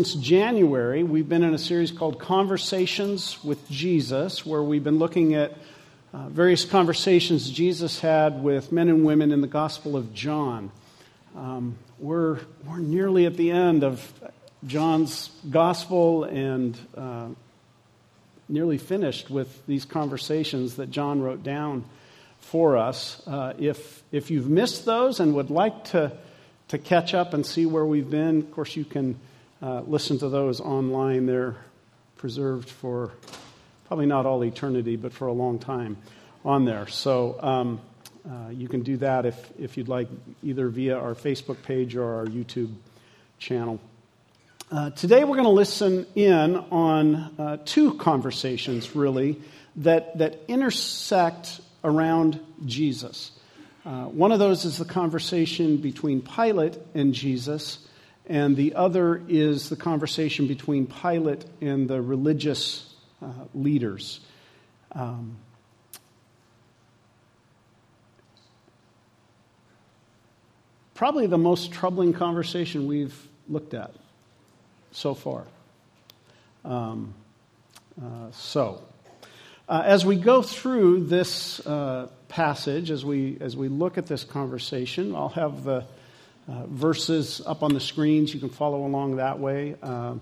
Since 0.00 0.14
January, 0.14 1.02
we've 1.02 1.28
been 1.28 1.42
in 1.42 1.52
a 1.52 1.58
series 1.58 1.90
called 1.90 2.18
Conversations 2.18 3.36
with 3.44 3.68
Jesus, 3.68 4.46
where 4.46 4.62
we've 4.62 4.82
been 4.82 4.98
looking 4.98 5.34
at 5.34 5.52
uh, 6.14 6.26
various 6.30 6.64
conversations 6.64 7.50
Jesus 7.50 8.00
had 8.00 8.42
with 8.42 8.72
men 8.72 8.88
and 8.88 9.04
women 9.04 9.30
in 9.30 9.42
the 9.42 9.46
Gospel 9.46 9.98
of 9.98 10.14
John. 10.14 10.70
Um, 11.36 11.76
we're, 11.98 12.38
we're 12.66 12.78
nearly 12.78 13.26
at 13.26 13.36
the 13.36 13.50
end 13.50 13.84
of 13.84 14.10
John's 14.66 15.28
Gospel 15.50 16.24
and 16.24 16.78
uh, 16.96 17.28
nearly 18.48 18.78
finished 18.78 19.28
with 19.28 19.66
these 19.66 19.84
conversations 19.84 20.76
that 20.76 20.90
John 20.90 21.20
wrote 21.20 21.42
down 21.42 21.84
for 22.38 22.78
us. 22.78 23.20
Uh, 23.26 23.52
if, 23.58 24.02
if 24.12 24.30
you've 24.30 24.48
missed 24.48 24.86
those 24.86 25.20
and 25.20 25.34
would 25.34 25.50
like 25.50 25.84
to, 25.90 26.10
to 26.68 26.78
catch 26.78 27.12
up 27.12 27.34
and 27.34 27.44
see 27.44 27.66
where 27.66 27.84
we've 27.84 28.08
been, 28.08 28.38
of 28.38 28.52
course, 28.52 28.76
you 28.76 28.86
can 28.86 29.20
uh, 29.62 29.82
listen 29.82 30.18
to 30.18 30.28
those 30.28 30.60
online. 30.60 31.26
They're 31.26 31.56
preserved 32.16 32.68
for 32.68 33.12
probably 33.86 34.06
not 34.06 34.26
all 34.26 34.44
eternity, 34.44 34.96
but 34.96 35.12
for 35.12 35.26
a 35.26 35.32
long 35.32 35.58
time 35.58 35.96
on 36.44 36.64
there. 36.64 36.86
So 36.86 37.36
um, 37.40 37.80
uh, 38.28 38.50
you 38.50 38.68
can 38.68 38.82
do 38.82 38.96
that 38.98 39.26
if, 39.26 39.50
if 39.58 39.76
you'd 39.76 39.88
like, 39.88 40.08
either 40.42 40.68
via 40.68 40.96
our 40.96 41.14
Facebook 41.14 41.62
page 41.62 41.96
or 41.96 42.04
our 42.04 42.26
YouTube 42.26 42.72
channel. 43.38 43.80
Uh, 44.70 44.90
today 44.90 45.24
we're 45.24 45.36
going 45.36 45.44
to 45.44 45.50
listen 45.50 46.06
in 46.14 46.56
on 46.56 47.16
uh, 47.16 47.56
two 47.64 47.94
conversations, 47.94 48.94
really, 48.94 49.40
that, 49.76 50.16
that 50.18 50.38
intersect 50.46 51.60
around 51.82 52.38
Jesus. 52.64 53.32
Uh, 53.84 54.04
one 54.04 54.30
of 54.30 54.38
those 54.38 54.64
is 54.64 54.78
the 54.78 54.84
conversation 54.84 55.78
between 55.78 56.20
Pilate 56.20 56.78
and 56.94 57.14
Jesus, 57.14 57.78
and 58.30 58.56
the 58.56 58.76
other 58.76 59.20
is 59.28 59.70
the 59.70 59.76
conversation 59.76 60.46
between 60.46 60.86
Pilate 60.86 61.44
and 61.60 61.88
the 61.88 62.00
religious 62.00 62.94
uh, 63.20 63.26
leaders. 63.54 64.20
Um, 64.92 65.36
probably 70.94 71.26
the 71.26 71.38
most 71.38 71.72
troubling 71.72 72.12
conversation 72.12 72.86
we've 72.86 73.26
looked 73.48 73.74
at 73.74 73.92
so 74.92 75.12
far. 75.14 75.44
Um, 76.64 77.14
uh, 78.00 78.30
so, 78.30 78.80
uh, 79.68 79.82
as 79.84 80.06
we 80.06 80.14
go 80.14 80.40
through 80.40 81.06
this 81.06 81.66
uh, 81.66 82.06
passage, 82.28 82.92
as 82.92 83.04
we 83.04 83.38
as 83.40 83.56
we 83.56 83.66
look 83.66 83.98
at 83.98 84.06
this 84.06 84.22
conversation, 84.22 85.16
I'll 85.16 85.30
have 85.30 85.64
the 85.64 85.84
uh, 86.50 86.66
verses 86.66 87.40
up 87.46 87.62
on 87.62 87.72
the 87.74 87.80
screens. 87.80 88.34
You 88.34 88.40
can 88.40 88.48
follow 88.48 88.84
along 88.84 89.16
that 89.16 89.38
way. 89.38 89.76
Uh, 89.82 90.16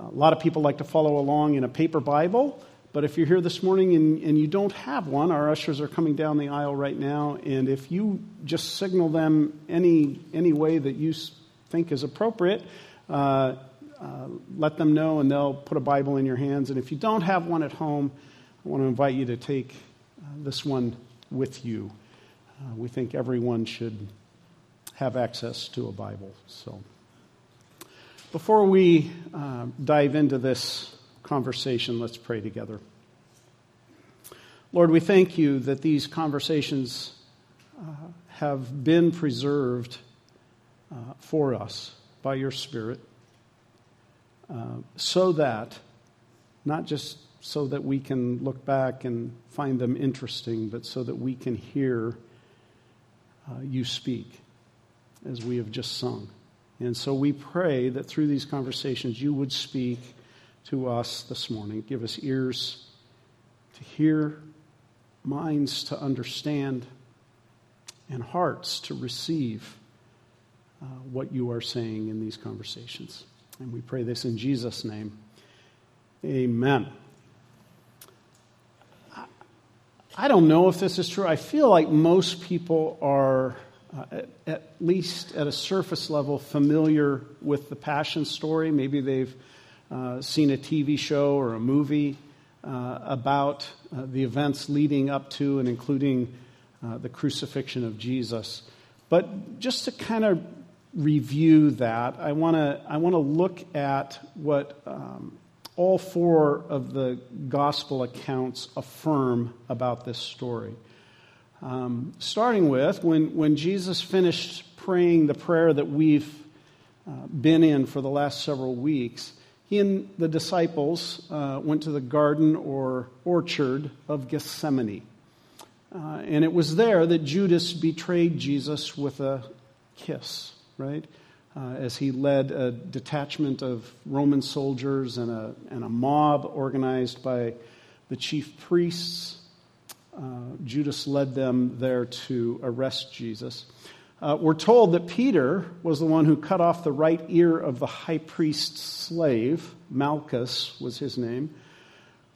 a 0.00 0.10
lot 0.12 0.32
of 0.32 0.40
people 0.40 0.62
like 0.62 0.78
to 0.78 0.84
follow 0.84 1.18
along 1.18 1.54
in 1.54 1.64
a 1.64 1.68
paper 1.68 2.00
Bible, 2.00 2.62
but 2.92 3.04
if 3.04 3.16
you're 3.16 3.26
here 3.26 3.40
this 3.40 3.62
morning 3.62 3.94
and, 3.94 4.22
and 4.22 4.38
you 4.38 4.46
don't 4.46 4.72
have 4.72 5.06
one, 5.06 5.30
our 5.30 5.50
ushers 5.50 5.80
are 5.80 5.88
coming 5.88 6.16
down 6.16 6.38
the 6.38 6.48
aisle 6.48 6.74
right 6.74 6.96
now, 6.96 7.38
and 7.44 7.68
if 7.68 7.92
you 7.92 8.20
just 8.44 8.76
signal 8.76 9.08
them 9.08 9.60
any, 9.68 10.20
any 10.32 10.52
way 10.52 10.78
that 10.78 10.96
you 10.96 11.14
think 11.70 11.92
is 11.92 12.02
appropriate, 12.02 12.62
uh, 13.08 13.56
uh, 14.00 14.28
let 14.56 14.78
them 14.78 14.94
know 14.94 15.18
and 15.20 15.30
they'll 15.30 15.54
put 15.54 15.76
a 15.76 15.80
Bible 15.80 16.16
in 16.16 16.26
your 16.26 16.36
hands. 16.36 16.70
And 16.70 16.78
if 16.78 16.92
you 16.92 16.98
don't 16.98 17.22
have 17.22 17.46
one 17.46 17.62
at 17.62 17.72
home, 17.72 18.12
I 18.64 18.68
want 18.68 18.82
to 18.82 18.86
invite 18.86 19.14
you 19.14 19.26
to 19.26 19.36
take 19.36 19.74
uh, 20.22 20.26
this 20.38 20.64
one 20.64 20.96
with 21.30 21.64
you. 21.64 21.90
Uh, 22.60 22.74
we 22.76 22.88
think 22.88 23.14
everyone 23.14 23.64
should 23.64 24.08
have 24.98 25.16
access 25.16 25.68
to 25.68 25.86
a 25.86 25.92
Bible. 25.92 26.34
So, 26.48 26.82
before 28.32 28.64
we 28.64 29.12
uh, 29.32 29.66
dive 29.82 30.16
into 30.16 30.38
this 30.38 30.92
conversation, 31.22 32.00
let's 32.00 32.16
pray 32.16 32.40
together. 32.40 32.80
Lord, 34.72 34.90
we 34.90 34.98
thank 34.98 35.38
you 35.38 35.60
that 35.60 35.82
these 35.82 36.08
conversations 36.08 37.12
uh, 37.78 37.92
have 38.26 38.82
been 38.82 39.12
preserved 39.12 39.98
uh, 40.90 40.96
for 41.20 41.54
us 41.54 41.94
by 42.22 42.34
your 42.34 42.50
Spirit 42.50 42.98
uh, 44.52 44.78
so 44.96 45.30
that, 45.30 45.78
not 46.64 46.86
just 46.86 47.18
so 47.40 47.68
that 47.68 47.84
we 47.84 48.00
can 48.00 48.42
look 48.42 48.64
back 48.64 49.04
and 49.04 49.32
find 49.50 49.78
them 49.78 49.96
interesting, 49.96 50.68
but 50.68 50.84
so 50.84 51.04
that 51.04 51.14
we 51.14 51.36
can 51.36 51.54
hear 51.54 52.18
uh, 53.48 53.60
you 53.62 53.84
speak 53.84 54.40
as 55.28 55.44
we 55.44 55.58
have 55.58 55.70
just 55.70 55.98
sung. 55.98 56.28
And 56.80 56.96
so 56.96 57.12
we 57.12 57.32
pray 57.32 57.88
that 57.90 58.06
through 58.06 58.28
these 58.28 58.44
conversations 58.44 59.20
you 59.20 59.34
would 59.34 59.52
speak 59.52 60.00
to 60.66 60.88
us 60.88 61.22
this 61.22 61.50
morning. 61.50 61.82
Give 61.86 62.02
us 62.02 62.18
ears 62.22 62.86
to 63.74 63.84
hear, 63.84 64.40
minds 65.24 65.84
to 65.84 66.00
understand, 66.00 66.86
and 68.08 68.22
hearts 68.22 68.80
to 68.80 68.94
receive 68.94 69.76
uh, 70.80 70.86
what 71.10 71.32
you 71.32 71.50
are 71.50 71.60
saying 71.60 72.08
in 72.08 72.20
these 72.20 72.36
conversations. 72.36 73.24
And 73.58 73.72
we 73.72 73.80
pray 73.80 74.04
this 74.04 74.24
in 74.24 74.38
Jesus' 74.38 74.84
name. 74.84 75.18
Amen. 76.24 76.88
I 80.16 80.26
don't 80.26 80.48
know 80.48 80.68
if 80.68 80.80
this 80.80 80.98
is 80.98 81.08
true. 81.08 81.26
I 81.26 81.36
feel 81.36 81.68
like 81.68 81.88
most 81.88 82.42
people 82.42 82.98
are 83.00 83.56
uh, 83.96 84.04
at, 84.12 84.28
at, 84.46 84.72
least 84.80 85.34
at 85.34 85.46
a 85.46 85.52
surface 85.52 86.10
level, 86.10 86.38
familiar 86.38 87.22
with 87.40 87.68
the 87.68 87.76
Passion 87.76 88.24
story. 88.24 88.70
Maybe 88.70 89.00
they've 89.00 89.34
uh, 89.90 90.20
seen 90.20 90.50
a 90.50 90.56
TV 90.56 90.98
show 90.98 91.36
or 91.36 91.54
a 91.54 91.60
movie 91.60 92.16
uh, 92.64 92.98
about 93.02 93.68
uh, 93.96 94.02
the 94.06 94.24
events 94.24 94.68
leading 94.68 95.10
up 95.10 95.30
to 95.30 95.58
and 95.58 95.68
including 95.68 96.32
uh, 96.84 96.98
the 96.98 97.08
crucifixion 97.08 97.84
of 97.84 97.98
Jesus. 97.98 98.62
But 99.08 99.58
just 99.58 99.86
to 99.86 99.92
kind 99.92 100.24
of 100.24 100.44
review 100.94 101.70
that, 101.72 102.16
I 102.18 102.32
want 102.32 102.56
to 102.56 102.80
I 102.88 102.98
want 102.98 103.14
to 103.14 103.18
look 103.18 103.74
at 103.74 104.18
what 104.34 104.80
um, 104.86 105.38
all 105.76 105.98
four 105.98 106.64
of 106.68 106.92
the 106.92 107.18
gospel 107.48 108.02
accounts 108.02 108.68
affirm 108.76 109.54
about 109.68 110.04
this 110.04 110.18
story. 110.18 110.74
Um, 111.60 112.12
starting 112.18 112.68
with 112.68 113.02
when, 113.02 113.34
when 113.34 113.56
Jesus 113.56 114.00
finished 114.00 114.64
praying 114.76 115.26
the 115.26 115.34
prayer 115.34 115.72
that 115.72 115.88
we've 115.88 116.32
uh, 117.06 117.26
been 117.26 117.64
in 117.64 117.86
for 117.86 118.00
the 118.00 118.08
last 118.08 118.44
several 118.44 118.76
weeks, 118.76 119.32
he 119.68 119.80
and 119.80 120.08
the 120.18 120.28
disciples 120.28 121.26
uh, 121.30 121.60
went 121.62 121.82
to 121.82 121.90
the 121.90 122.00
garden 122.00 122.54
or 122.54 123.08
orchard 123.24 123.90
of 124.08 124.28
Gethsemane. 124.28 125.02
Uh, 125.94 126.22
and 126.26 126.44
it 126.44 126.52
was 126.52 126.76
there 126.76 127.06
that 127.06 127.24
Judas 127.24 127.72
betrayed 127.72 128.38
Jesus 128.38 128.96
with 128.96 129.20
a 129.20 129.42
kiss, 129.96 130.52
right? 130.76 131.04
Uh, 131.56 131.74
as 131.78 131.96
he 131.96 132.12
led 132.12 132.50
a 132.50 132.70
detachment 132.70 133.62
of 133.62 133.90
Roman 134.06 134.42
soldiers 134.42 135.18
and 135.18 135.30
a, 135.30 135.54
and 135.70 135.82
a 135.82 135.88
mob 135.88 136.44
organized 136.44 137.22
by 137.22 137.54
the 138.10 138.16
chief 138.16 138.56
priests 138.60 139.37
Judas 140.64 141.06
led 141.06 141.34
them 141.34 141.78
there 141.78 142.04
to 142.04 142.60
arrest 142.62 143.12
Jesus. 143.12 143.66
Uh, 144.20 144.36
we're 144.40 144.54
told 144.54 144.92
that 144.92 145.06
Peter 145.06 145.64
was 145.84 146.00
the 146.00 146.06
one 146.06 146.24
who 146.24 146.36
cut 146.36 146.60
off 146.60 146.82
the 146.82 146.92
right 146.92 147.24
ear 147.28 147.56
of 147.56 147.78
the 147.78 147.86
high 147.86 148.18
priest's 148.18 148.80
slave, 148.80 149.74
Malchus 149.90 150.78
was 150.80 150.98
his 150.98 151.16
name, 151.16 151.54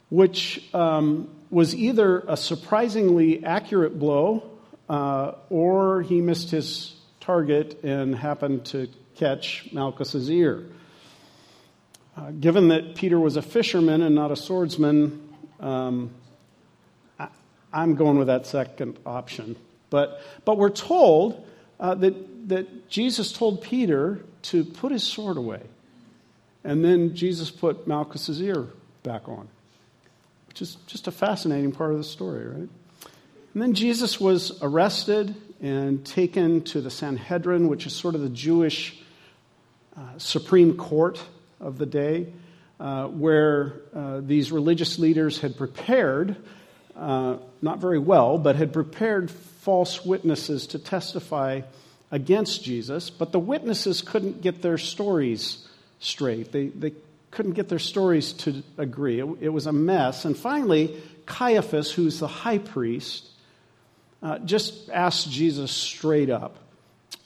which 0.09 0.63
um, 0.73 1.29
was 1.49 1.75
either 1.75 2.23
a 2.27 2.37
surprisingly 2.37 3.43
accurate 3.43 3.99
blow 3.99 4.49
uh, 4.87 5.33
or 5.49 6.01
he 6.01 6.21
missed 6.21 6.51
his 6.51 6.95
target 7.19 7.83
and 7.83 8.15
happened 8.15 8.65
to 8.65 8.87
catch 9.15 9.69
Malchus's 9.73 10.29
ear. 10.29 10.65
Uh, 12.15 12.31
given 12.31 12.69
that 12.69 12.95
Peter 12.95 13.19
was 13.19 13.35
a 13.35 13.41
fisherman 13.41 14.01
and 14.01 14.15
not 14.15 14.31
a 14.31 14.35
swordsman, 14.35 15.33
um, 15.59 16.11
I'm 17.73 17.95
going 17.95 18.17
with 18.17 18.27
that 18.27 18.45
second 18.45 18.97
option. 19.05 19.55
But, 19.89 20.21
but 20.45 20.57
we're 20.57 20.69
told 20.69 21.45
uh, 21.79 21.95
that, 21.95 22.49
that 22.49 22.89
Jesus 22.89 23.31
told 23.31 23.61
Peter 23.61 24.19
to 24.43 24.63
put 24.63 24.91
his 24.91 25.03
sword 25.03 25.37
away. 25.37 25.61
And 26.63 26.83
then 26.83 27.15
Jesus 27.15 27.51
put 27.51 27.87
Malchus's 27.87 28.41
ear 28.41 28.67
back 29.03 29.27
on, 29.27 29.47
which 30.47 30.61
is 30.61 30.77
just 30.87 31.07
a 31.07 31.11
fascinating 31.11 31.71
part 31.71 31.91
of 31.91 31.97
the 31.97 32.03
story, 32.03 32.45
right? 32.47 32.69
And 33.53 33.61
then 33.61 33.73
Jesus 33.73 34.19
was 34.19 34.57
arrested 34.61 35.35
and 35.61 36.05
taken 36.05 36.61
to 36.63 36.81
the 36.81 36.89
Sanhedrin, 36.89 37.67
which 37.67 37.85
is 37.85 37.93
sort 37.93 38.15
of 38.15 38.21
the 38.21 38.29
Jewish 38.29 38.99
uh, 39.95 40.17
Supreme 40.17 40.75
Court 40.75 41.21
of 41.59 41.77
the 41.77 41.85
day, 41.85 42.27
uh, 42.79 43.07
where 43.07 43.73
uh, 43.95 44.21
these 44.21 44.51
religious 44.51 44.97
leaders 44.99 45.39
had 45.39 45.55
prepared 45.55 46.35
uh, 46.95 47.37
not 47.61 47.79
very 47.79 47.99
well, 47.99 48.37
but 48.37 48.55
had 48.55 48.73
prepared 48.73 49.31
false 49.31 50.05
witnesses 50.05 50.67
to 50.67 50.79
testify 50.79 51.61
against 52.11 52.63
Jesus, 52.63 53.09
but 53.09 53.31
the 53.31 53.39
witnesses 53.39 54.01
couldn't 54.01 54.41
get 54.41 54.61
their 54.61 54.77
stories 54.77 55.67
straight. 55.99 56.51
They, 56.51 56.67
they 56.67 56.93
couldn't 57.31 57.53
get 57.53 57.69
their 57.69 57.79
stories 57.79 58.33
to 58.33 58.61
agree. 58.77 59.19
It, 59.19 59.25
it 59.41 59.49
was 59.49 59.65
a 59.65 59.73
mess. 59.73 60.25
And 60.25 60.37
finally, 60.37 61.01
Caiaphas, 61.25 61.91
who's 61.91 62.19
the 62.19 62.27
high 62.27 62.59
priest, 62.59 63.27
uh, 64.21 64.39
just 64.39 64.89
asked 64.89 65.31
Jesus 65.31 65.71
straight 65.71 66.29
up 66.29 66.57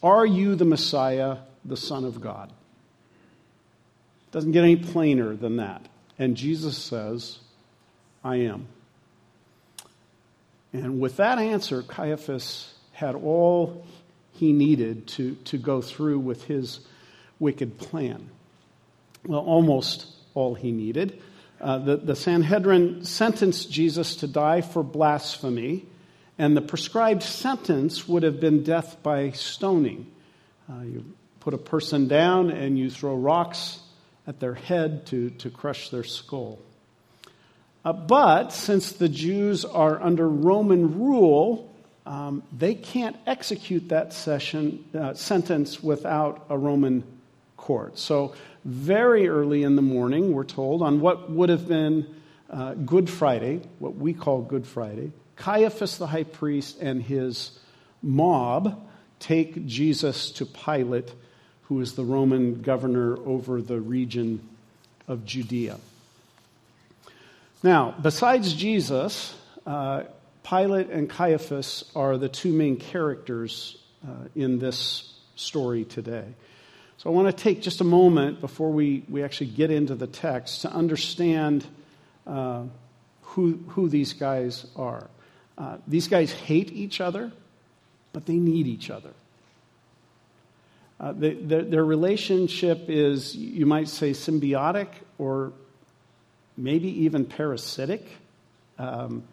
Are 0.01 0.25
you 0.25 0.55
the 0.55 0.65
Messiah, 0.65 1.37
the 1.65 1.77
Son 1.77 2.05
of 2.05 2.21
God? 2.21 2.51
Doesn't 4.31 4.51
get 4.51 4.63
any 4.63 4.75
plainer 4.77 5.35
than 5.35 5.57
that. 5.57 5.85
And 6.19 6.37
Jesus 6.37 6.77
says, 6.77 7.39
I 8.23 8.37
am. 8.37 8.67
And 10.77 10.99
with 10.99 11.17
that 11.17 11.39
answer, 11.39 11.81
Caiaphas 11.81 12.73
had 12.91 13.15
all 13.15 13.85
he 14.33 14.53
needed 14.53 15.07
to, 15.07 15.35
to 15.45 15.57
go 15.57 15.81
through 15.81 16.19
with 16.19 16.43
his 16.45 16.79
wicked 17.39 17.77
plan. 17.77 18.29
Well, 19.25 19.41
almost 19.41 20.07
all 20.33 20.53
he 20.53 20.71
needed. 20.71 21.21
Uh, 21.59 21.79
the, 21.79 21.97
the 21.97 22.15
Sanhedrin 22.15 23.03
sentenced 23.03 23.71
Jesus 23.71 24.17
to 24.17 24.27
die 24.27 24.61
for 24.61 24.83
blasphemy, 24.83 25.85
and 26.37 26.55
the 26.55 26.61
prescribed 26.61 27.23
sentence 27.23 28.07
would 28.07 28.21
have 28.21 28.39
been 28.39 28.63
death 28.63 29.01
by 29.01 29.31
stoning. 29.31 30.11
Uh, 30.69 30.81
you 30.83 31.05
put 31.39 31.55
a 31.55 31.57
person 31.57 32.07
down 32.07 32.51
and 32.51 32.77
you 32.77 32.91
throw 32.91 33.15
rocks 33.15 33.79
at 34.27 34.39
their 34.39 34.53
head 34.53 35.07
to, 35.07 35.31
to 35.31 35.49
crush 35.49 35.89
their 35.89 36.03
skull. 36.03 36.59
Uh, 37.87 37.93
but 37.93 38.51
since 38.51 38.91
the 38.91 39.07
Jews 39.07 39.63
are 39.63 40.03
under 40.03 40.27
Roman 40.27 40.99
rule, 40.99 41.73
um, 42.05 42.43
they 42.51 42.75
can't 42.75 43.15
execute 43.25 43.87
that 43.87 44.11
session, 44.11 44.83
uh, 44.93 45.13
sentence 45.13 45.81
without 45.81 46.47
a 46.49 46.57
Roman 46.57 47.05
court. 47.55 47.97
So, 47.97 48.35
very 48.65 49.29
early 49.29 49.63
in 49.63 49.77
the 49.77 49.81
morning, 49.81 50.33
we're 50.33 50.43
told, 50.43 50.81
on 50.81 50.99
what 50.99 51.31
would 51.31 51.47
have 51.47 51.65
been 51.65 52.13
uh, 52.49 52.73
Good 52.73 53.09
Friday, 53.09 53.61
what 53.79 53.95
we 53.95 54.13
call 54.13 54.41
Good 54.41 54.67
Friday, 54.67 55.13
Caiaphas 55.37 55.97
the 55.97 56.07
high 56.07 56.25
priest 56.25 56.81
and 56.81 57.01
his 57.01 57.57
mob 58.01 58.85
take 59.19 59.65
Jesus 59.65 60.31
to 60.31 60.45
Pilate 60.45 61.09
who 61.69 61.79
is 61.79 61.93
the 61.93 62.03
Roman 62.03 62.61
governor 62.61 63.17
over 63.25 63.61
the 63.61 63.79
region 63.79 64.41
of 65.07 65.23
Judea. 65.23 65.77
Now, 67.67 67.93
besides 68.01 68.53
Jesus, 68.53 69.35
uh, 69.65 70.03
Pilate 70.41 70.89
and 70.89 71.09
Caiaphas 71.09 71.83
are 71.97 72.17
the 72.17 72.29
two 72.29 72.53
main 72.53 72.77
characters 72.77 73.75
uh, 74.07 74.29
in 74.35 74.57
this 74.57 75.13
story 75.35 75.83
today. 75.83 76.23
So 76.95 77.09
I 77.09 77.13
want 77.13 77.27
to 77.27 77.43
take 77.43 77.61
just 77.61 77.81
a 77.81 77.83
moment 77.83 78.39
before 78.39 78.71
we, 78.71 79.03
we 79.09 79.21
actually 79.21 79.47
get 79.47 79.69
into 79.69 79.95
the 79.95 80.07
text 80.07 80.61
to 80.61 80.71
understand 80.71 81.67
uh, 82.25 82.63
who, 83.23 83.59
who 83.67 83.89
these 83.89 84.13
guys 84.13 84.65
are. 84.77 85.09
Uh, 85.57 85.75
these 85.85 86.07
guys 86.07 86.31
hate 86.31 86.71
each 86.71 87.01
other, 87.01 87.33
but 88.13 88.25
they 88.25 88.37
need 88.37 88.67
each 88.67 88.89
other. 88.89 89.11
Uh, 91.01 91.11
the, 91.11 91.33
the, 91.33 91.61
their 91.63 91.83
relationship 91.83 92.85
is, 92.87 93.35
you 93.35 93.65
might 93.65 93.89
say, 93.89 94.11
symbiotic 94.11 94.87
or 95.17 95.51
maybe 96.57 97.03
even 97.03 97.25
parasitic. 97.25 98.05
Um, 98.77 99.23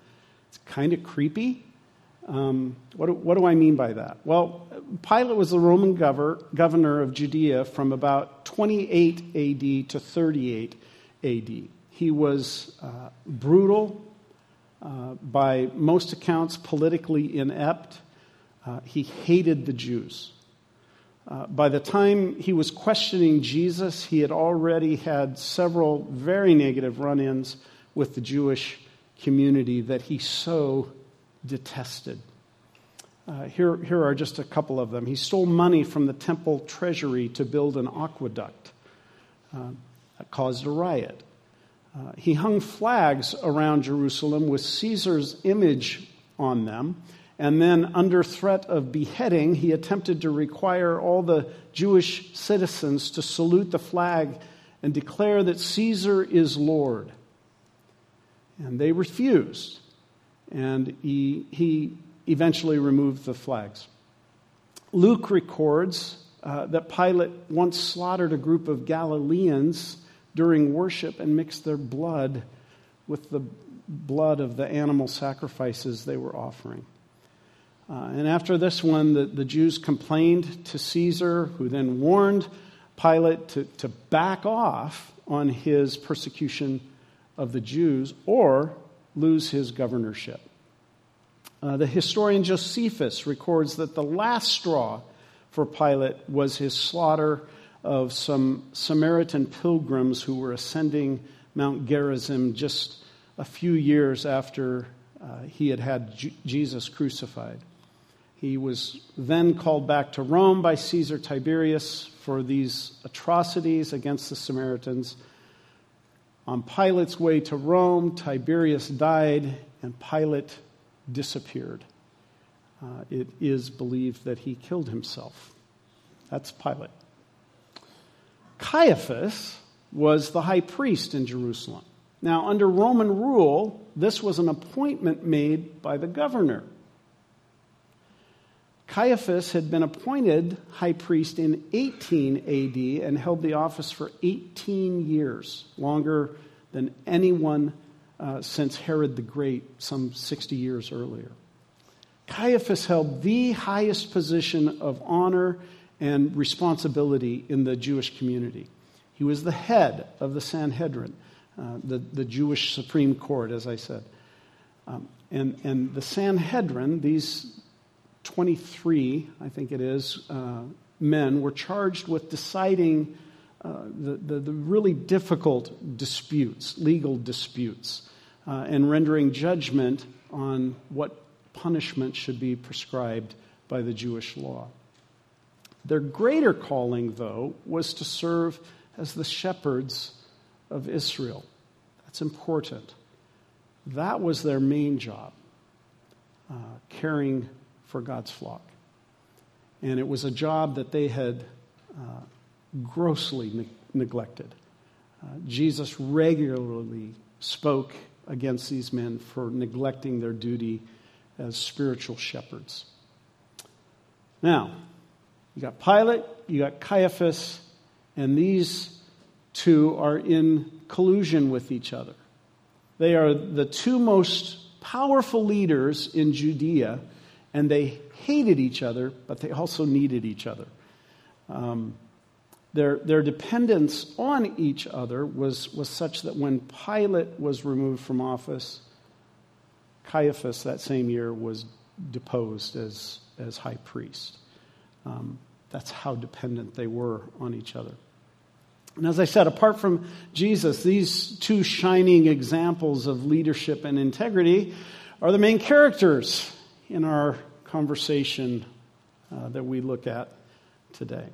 it's 0.49 0.59
kind 0.67 0.93
of 0.93 1.03
creepy. 1.03 1.65
Um, 2.29 2.77
what, 2.97 3.07
do, 3.07 3.13
what, 3.13 3.37
do 3.37 3.47
I 3.47 3.55
mean 3.55 3.77
by 3.77 3.93
that? 3.93 4.19
Well, 4.25 4.67
Pilate 5.03 5.37
was 5.37 5.51
the 5.51 5.59
Roman 5.59 5.95
governor, 5.95 6.39
governor 6.55 7.03
of 7.03 7.13
Judea 7.13 7.65
from 7.65 7.93
about 7.93 8.45
28 8.45 9.35
AD 9.35 9.91
to 9.91 10.01
38 10.01 10.75
AD. 11.23 11.69
He 11.91 12.11
was 12.11 12.77
uh, 12.83 13.11
brutal, 13.27 14.03
uh, 14.83 15.15
by 15.23 15.71
most 15.75 16.13
accounts, 16.13 16.57
politically 16.57 17.39
inept. 17.39 17.99
Uh, 18.67 18.81
he 18.85 19.03
hated 19.03 19.67
the 19.67 19.73
Jews. 19.73 20.33
Uh, 21.27 21.47
by 21.47 21.69
the 21.69 21.81
time 21.81 22.39
he 22.39 22.53
was 22.53 22.71
questioning 22.71 23.43
Jesus, 23.43 24.05
he 24.05 24.21
had 24.21 24.31
already 24.31 24.97
had 24.97 25.39
several 25.39 26.07
very 26.11 26.55
negative 26.55 27.01
run 27.01 27.19
ins 27.19 27.57
with 27.95 28.15
the 28.15 28.21
Jewish 28.21 28.79
community 29.23 29.81
that 29.81 30.03
he 30.03 30.19
so 30.19 30.93
detested. 31.47 32.21
Uh, 33.27 33.45
here, 33.45 33.77
here 33.77 34.05
are 34.05 34.15
just 34.15 34.39
a 34.39 34.45
couple 34.45 34.79
of 34.79 34.91
them. 34.91 35.07
He 35.07 35.17
stole 35.17 35.47
money 35.47 35.83
from 35.83 36.07
the 36.07 36.13
temple 36.13 36.61
treasury 36.61 37.31
to 37.31 37.45
build 37.45 37.77
an 37.79 37.89
aqueduct. 37.89 38.73
Uh, 39.55 39.71
that 40.19 40.31
caused 40.31 40.67
a 40.67 40.71
riot. 40.71 41.23
Uh, 41.97 42.13
he 42.17 42.35
hung 42.35 42.61
flags 42.61 43.35
around 43.43 43.83
Jerusalem 43.83 44.49
with 44.49 44.61
Caesar's 44.61 45.37
image 45.45 46.09
on 46.39 46.65
them 46.65 47.03
and 47.39 47.61
then, 47.61 47.93
under 47.95 48.23
threat 48.23 48.67
of 48.67 48.93
beheading, 48.93 49.57
he 49.57 49.73
attempted 49.73 50.23
to 50.23 50.31
require 50.31 51.01
all 51.01 51.23
the 51.23 51.49
Jewish 51.73 52.33
citizens 52.37 53.11
to 53.13 53.23
salute 53.23 53.73
the 53.73 53.79
flag 53.79 54.39
and 54.83 54.95
declare 54.95 55.43
that 55.43 55.59
Caesar 55.59 56.23
is 56.23 56.57
Lord. 56.57 57.11
And 58.59 58.79
they 58.79 58.93
refused. 58.93 59.81
And 60.53 60.97
he, 61.03 61.47
he 61.51 61.97
eventually 62.29 62.79
removed 62.79 63.25
the 63.25 63.35
flags. 63.35 63.89
Luke 64.93 65.29
records 65.31 66.17
uh, 66.45 66.67
that 66.67 66.89
Pilate 66.89 67.33
once 67.51 67.81
slaughtered 67.81 68.33
a 68.33 68.37
group 68.37 68.69
of 68.69 68.85
Galileans 68.85 69.97
during 70.37 70.73
worship 70.73 71.19
and 71.19 71.35
mixed 71.35 71.65
their 71.65 71.77
blood 71.77 72.45
with 73.09 73.29
the 73.31 73.41
blood 73.89 74.39
of 74.39 74.57
the 74.57 74.67
animal 74.67 75.09
sacrifices 75.09 76.05
they 76.05 76.17
were 76.17 76.35
offering. 76.35 76.87
Uh, 77.89 78.11
and 78.13 78.27
after 78.27 78.57
this 78.57 78.83
one, 78.83 79.13
the, 79.13 79.27
the 79.27 79.45
Jews 79.45 79.79
complained 79.79 80.65
to 80.67 80.79
Caesar, 80.79 81.47
who 81.47 81.69
then 81.69 82.01
warned 82.01 82.47
Pilate 82.97 83.49
to, 83.49 83.65
to 83.65 83.89
back 83.89 84.47
off 84.47 85.13
on 85.27 85.49
his 85.49 85.97
persecution 85.97 86.81
of 87.37 87.53
the 87.53 87.61
Jews 87.61 88.15
or 88.27 88.73
lose 89.17 89.51
his 89.51 89.73
governorship. 89.73 90.41
Uh, 91.63 91.77
the 91.77 91.87
historian 91.87 92.45
Josephus 92.45 93.27
records 93.27 93.77
that 93.77 93.95
the 93.95 94.03
last 94.03 94.49
straw 94.49 95.01
for 95.51 95.65
Pilate 95.65 96.17
was 96.29 96.57
his 96.57 96.75
slaughter 96.75 97.43
of 97.83 98.13
some 98.13 98.65
Samaritan 98.73 99.47
pilgrims 99.47 100.23
who 100.23 100.37
were 100.37 100.53
ascending 100.53 101.23
Mount 101.55 101.87
Gerizim 101.87 102.55
just 102.55 102.97
a 103.39 103.45
few 103.45 103.73
years 103.73 104.27
after 104.27 104.87
uh, 105.23 105.43
he 105.43 105.69
had 105.69 105.81
had 105.81 106.17
J- 106.17 106.35
Jesus 106.45 106.89
crucified. 106.89 107.59
He 108.37 108.57
was 108.57 109.01
then 109.17 109.55
called 109.55 109.87
back 109.87 110.13
to 110.13 110.23
Rome 110.23 110.61
by 110.61 110.75
Caesar 110.75 111.19
Tiberius 111.19 112.11
for 112.23 112.43
these 112.43 112.93
atrocities 113.05 113.93
against 113.93 114.31
the 114.31 114.37
Samaritans. 114.37 115.17
On 116.47 116.63
Pilate's 116.63 117.19
way 117.19 117.41
to 117.41 117.57
Rome, 117.57 118.17
Tiberius 118.17 118.89
died 118.89 119.57
and 119.83 119.99
Pilate 119.99 120.59
disappeared. 121.11 121.85
Uh, 122.83 123.05
it 123.11 123.29
is 123.41 123.71
believed 123.71 124.25
that 124.25 124.39
he 124.39 124.55
killed 124.57 124.89
himself. 124.89 125.55
That's 126.31 126.53
Pilate. 126.53 126.91
Caiaphas 128.59 129.59
was 129.93 130.33
the 130.33 130.43
high 130.43 130.61
priest 130.61 131.15
in 131.15 131.27
Jerusalem. 131.27 131.85
Now, 132.21 132.49
under 132.49 132.69
Roman 132.69 133.09
rule, 133.21 133.87
this 133.95 134.23
was 134.23 134.39
an 134.39 134.49
appointment 134.49 135.25
made 135.25 135.81
by 135.83 135.99
the 135.99 136.07
governor. 136.07 136.65
Caiaphas 138.95 139.51
had 139.51 139.73
been 139.73 139.83
appointed 139.83 140.57
high 140.71 140.93
priest 140.93 141.41
in 141.41 141.65
18 141.73 142.37
AD 142.37 143.05
and 143.05 143.19
held 143.19 143.43
the 143.43 143.55
office 143.55 143.91
for 143.91 144.13
18 144.23 145.09
years, 145.09 145.65
longer 145.77 146.37
than 146.71 146.95
anyone 147.05 147.73
uh, 148.21 148.41
since 148.41 148.77
Herod 148.77 149.17
the 149.17 149.23
Great, 149.23 149.65
some 149.83 150.15
60 150.15 150.55
years 150.55 150.93
earlier. 150.93 151.33
Caiaphas 152.29 152.87
held 152.87 153.25
the 153.25 153.51
highest 153.51 154.13
position 154.13 154.81
of 154.81 155.03
honor 155.05 155.59
and 155.99 156.37
responsibility 156.37 157.45
in 157.49 157.65
the 157.65 157.75
Jewish 157.75 158.17
community. 158.17 158.69
He 159.15 159.25
was 159.25 159.43
the 159.43 159.51
head 159.51 160.07
of 160.21 160.35
the 160.35 160.41
Sanhedrin, 160.41 161.15
uh, 161.59 161.79
the, 161.83 161.99
the 161.99 162.25
Jewish 162.25 162.77
Supreme 162.77 163.17
Court, 163.17 163.51
as 163.51 163.67
I 163.67 163.75
said. 163.75 164.05
Um, 164.87 165.09
and, 165.33 165.59
and 165.65 165.93
the 165.97 166.03
Sanhedrin, 166.03 167.01
these 167.01 167.61
23, 168.25 169.31
I 169.41 169.49
think 169.49 169.73
it 169.73 169.81
is, 169.81 170.19
uh, 170.29 170.63
men 171.01 171.43
were 171.43 171.53
charged 171.53 172.09
with 172.09 172.31
deciding 172.31 173.17
uh, 173.65 173.85
the, 173.85 174.17
the, 174.17 174.41
the, 174.41 174.53
really 174.53 174.93
difficult 174.93 175.97
disputes, 175.97 176.77
legal 176.77 177.17
disputes, 177.17 178.09
uh, 178.47 178.67
and 178.69 178.91
rendering 178.91 179.33
judgment 179.33 180.05
on 180.31 180.77
what 180.91 181.23
punishment 181.55 182.15
should 182.15 182.39
be 182.39 182.57
prescribed 182.57 183.35
by 183.69 183.81
the 183.81 183.95
Jewish 183.95 184.37
law. 184.37 184.69
Their 185.85 186.01
greater 186.01 186.53
calling, 186.53 187.15
though, 187.15 187.55
was 187.65 187.95
to 187.95 188.05
serve 188.05 188.59
as 188.99 189.15
the 189.15 189.25
shepherds 189.25 190.13
of 190.71 190.89
Israel. 190.89 191.45
That's 192.05 192.21
important. 192.21 192.95
That 193.89 194.21
was 194.21 194.43
their 194.43 194.61
main 194.61 194.99
job, 194.99 195.33
uh, 196.51 196.55
caring 196.89 197.49
for 197.95 198.01
God's 198.01 198.33
flock. 198.33 198.61
And 199.81 200.01
it 200.01 200.09
was 200.09 200.25
a 200.25 200.31
job 200.33 200.75
that 200.75 200.91
they 200.91 201.07
had 201.07 201.45
uh, 201.97 202.23
grossly 202.83 203.53
ne- 203.55 203.69
neglected. 203.93 204.53
Uh, 205.23 205.27
Jesus 205.47 206.01
regularly 206.01 207.15
spoke 207.39 207.93
against 208.27 208.69
these 208.69 208.93
men 208.93 209.21
for 209.21 209.49
neglecting 209.49 210.19
their 210.19 210.33
duty 210.33 210.83
as 211.39 211.57
spiritual 211.57 212.17
shepherds. 212.17 212.85
Now, 214.43 214.73
you 215.55 215.63
got 215.63 215.79
Pilate, 215.79 216.25
you 216.49 216.59
got 216.59 216.81
Caiaphas, 216.81 217.61
and 218.17 218.37
these 218.37 218.99
two 219.53 219.97
are 219.99 220.19
in 220.19 220.81
collusion 220.89 221.53
with 221.53 221.71
each 221.71 221.93
other. 221.93 222.15
They 222.99 223.15
are 223.15 223.35
the 223.35 223.67
two 223.67 224.01
most 224.01 224.81
powerful 224.81 225.45
leaders 225.45 226.13
in 226.13 226.33
Judea, 226.33 226.99
and 227.55 227.71
they 227.71 227.99
hated 228.25 228.59
each 228.59 228.83
other, 228.83 229.13
but 229.29 229.39
they 229.39 229.53
also 229.53 229.85
needed 229.85 230.25
each 230.25 230.47
other. 230.47 230.67
Um, 231.49 231.95
their, 232.75 232.97
their 232.97 233.23
dependence 233.23 234.13
on 234.19 234.55
each 234.59 234.89
other 234.89 235.25
was, 235.25 235.73
was 235.73 235.89
such 235.89 236.23
that 236.23 236.35
when 236.35 236.61
Pilate 236.61 237.39
was 237.39 237.65
removed 237.65 238.03
from 238.03 238.21
office, 238.21 238.81
Caiaphas 240.07 240.65
that 240.65 240.81
same 240.81 241.09
year 241.09 241.33
was 241.33 241.65
deposed 242.11 242.75
as, 242.75 243.21
as 243.39 243.57
high 243.57 243.79
priest. 243.85 244.37
Um, 245.07 245.39
that's 245.71 245.93
how 245.93 246.17
dependent 246.17 246.75
they 246.75 246.89
were 246.89 247.23
on 247.39 247.55
each 247.55 247.77
other. 247.77 247.95
And 248.97 249.07
as 249.07 249.21
I 249.21 249.25
said, 249.25 249.47
apart 249.47 249.79
from 249.79 250.09
Jesus, 250.33 250.83
these 250.83 251.39
two 251.39 251.63
shining 251.63 252.27
examples 252.27 253.07
of 253.07 253.25
leadership 253.25 253.85
and 253.85 253.99
integrity 253.99 254.75
are 255.23 255.31
the 255.31 255.39
main 255.39 255.59
characters 255.59 256.51
in 256.89 257.05
our 257.05 257.37
conversation 257.65 258.65
uh, 259.35 259.49
that 259.49 259.65
we 259.65 259.81
look 259.81 260.07
at 260.07 260.31
today. 260.93 261.25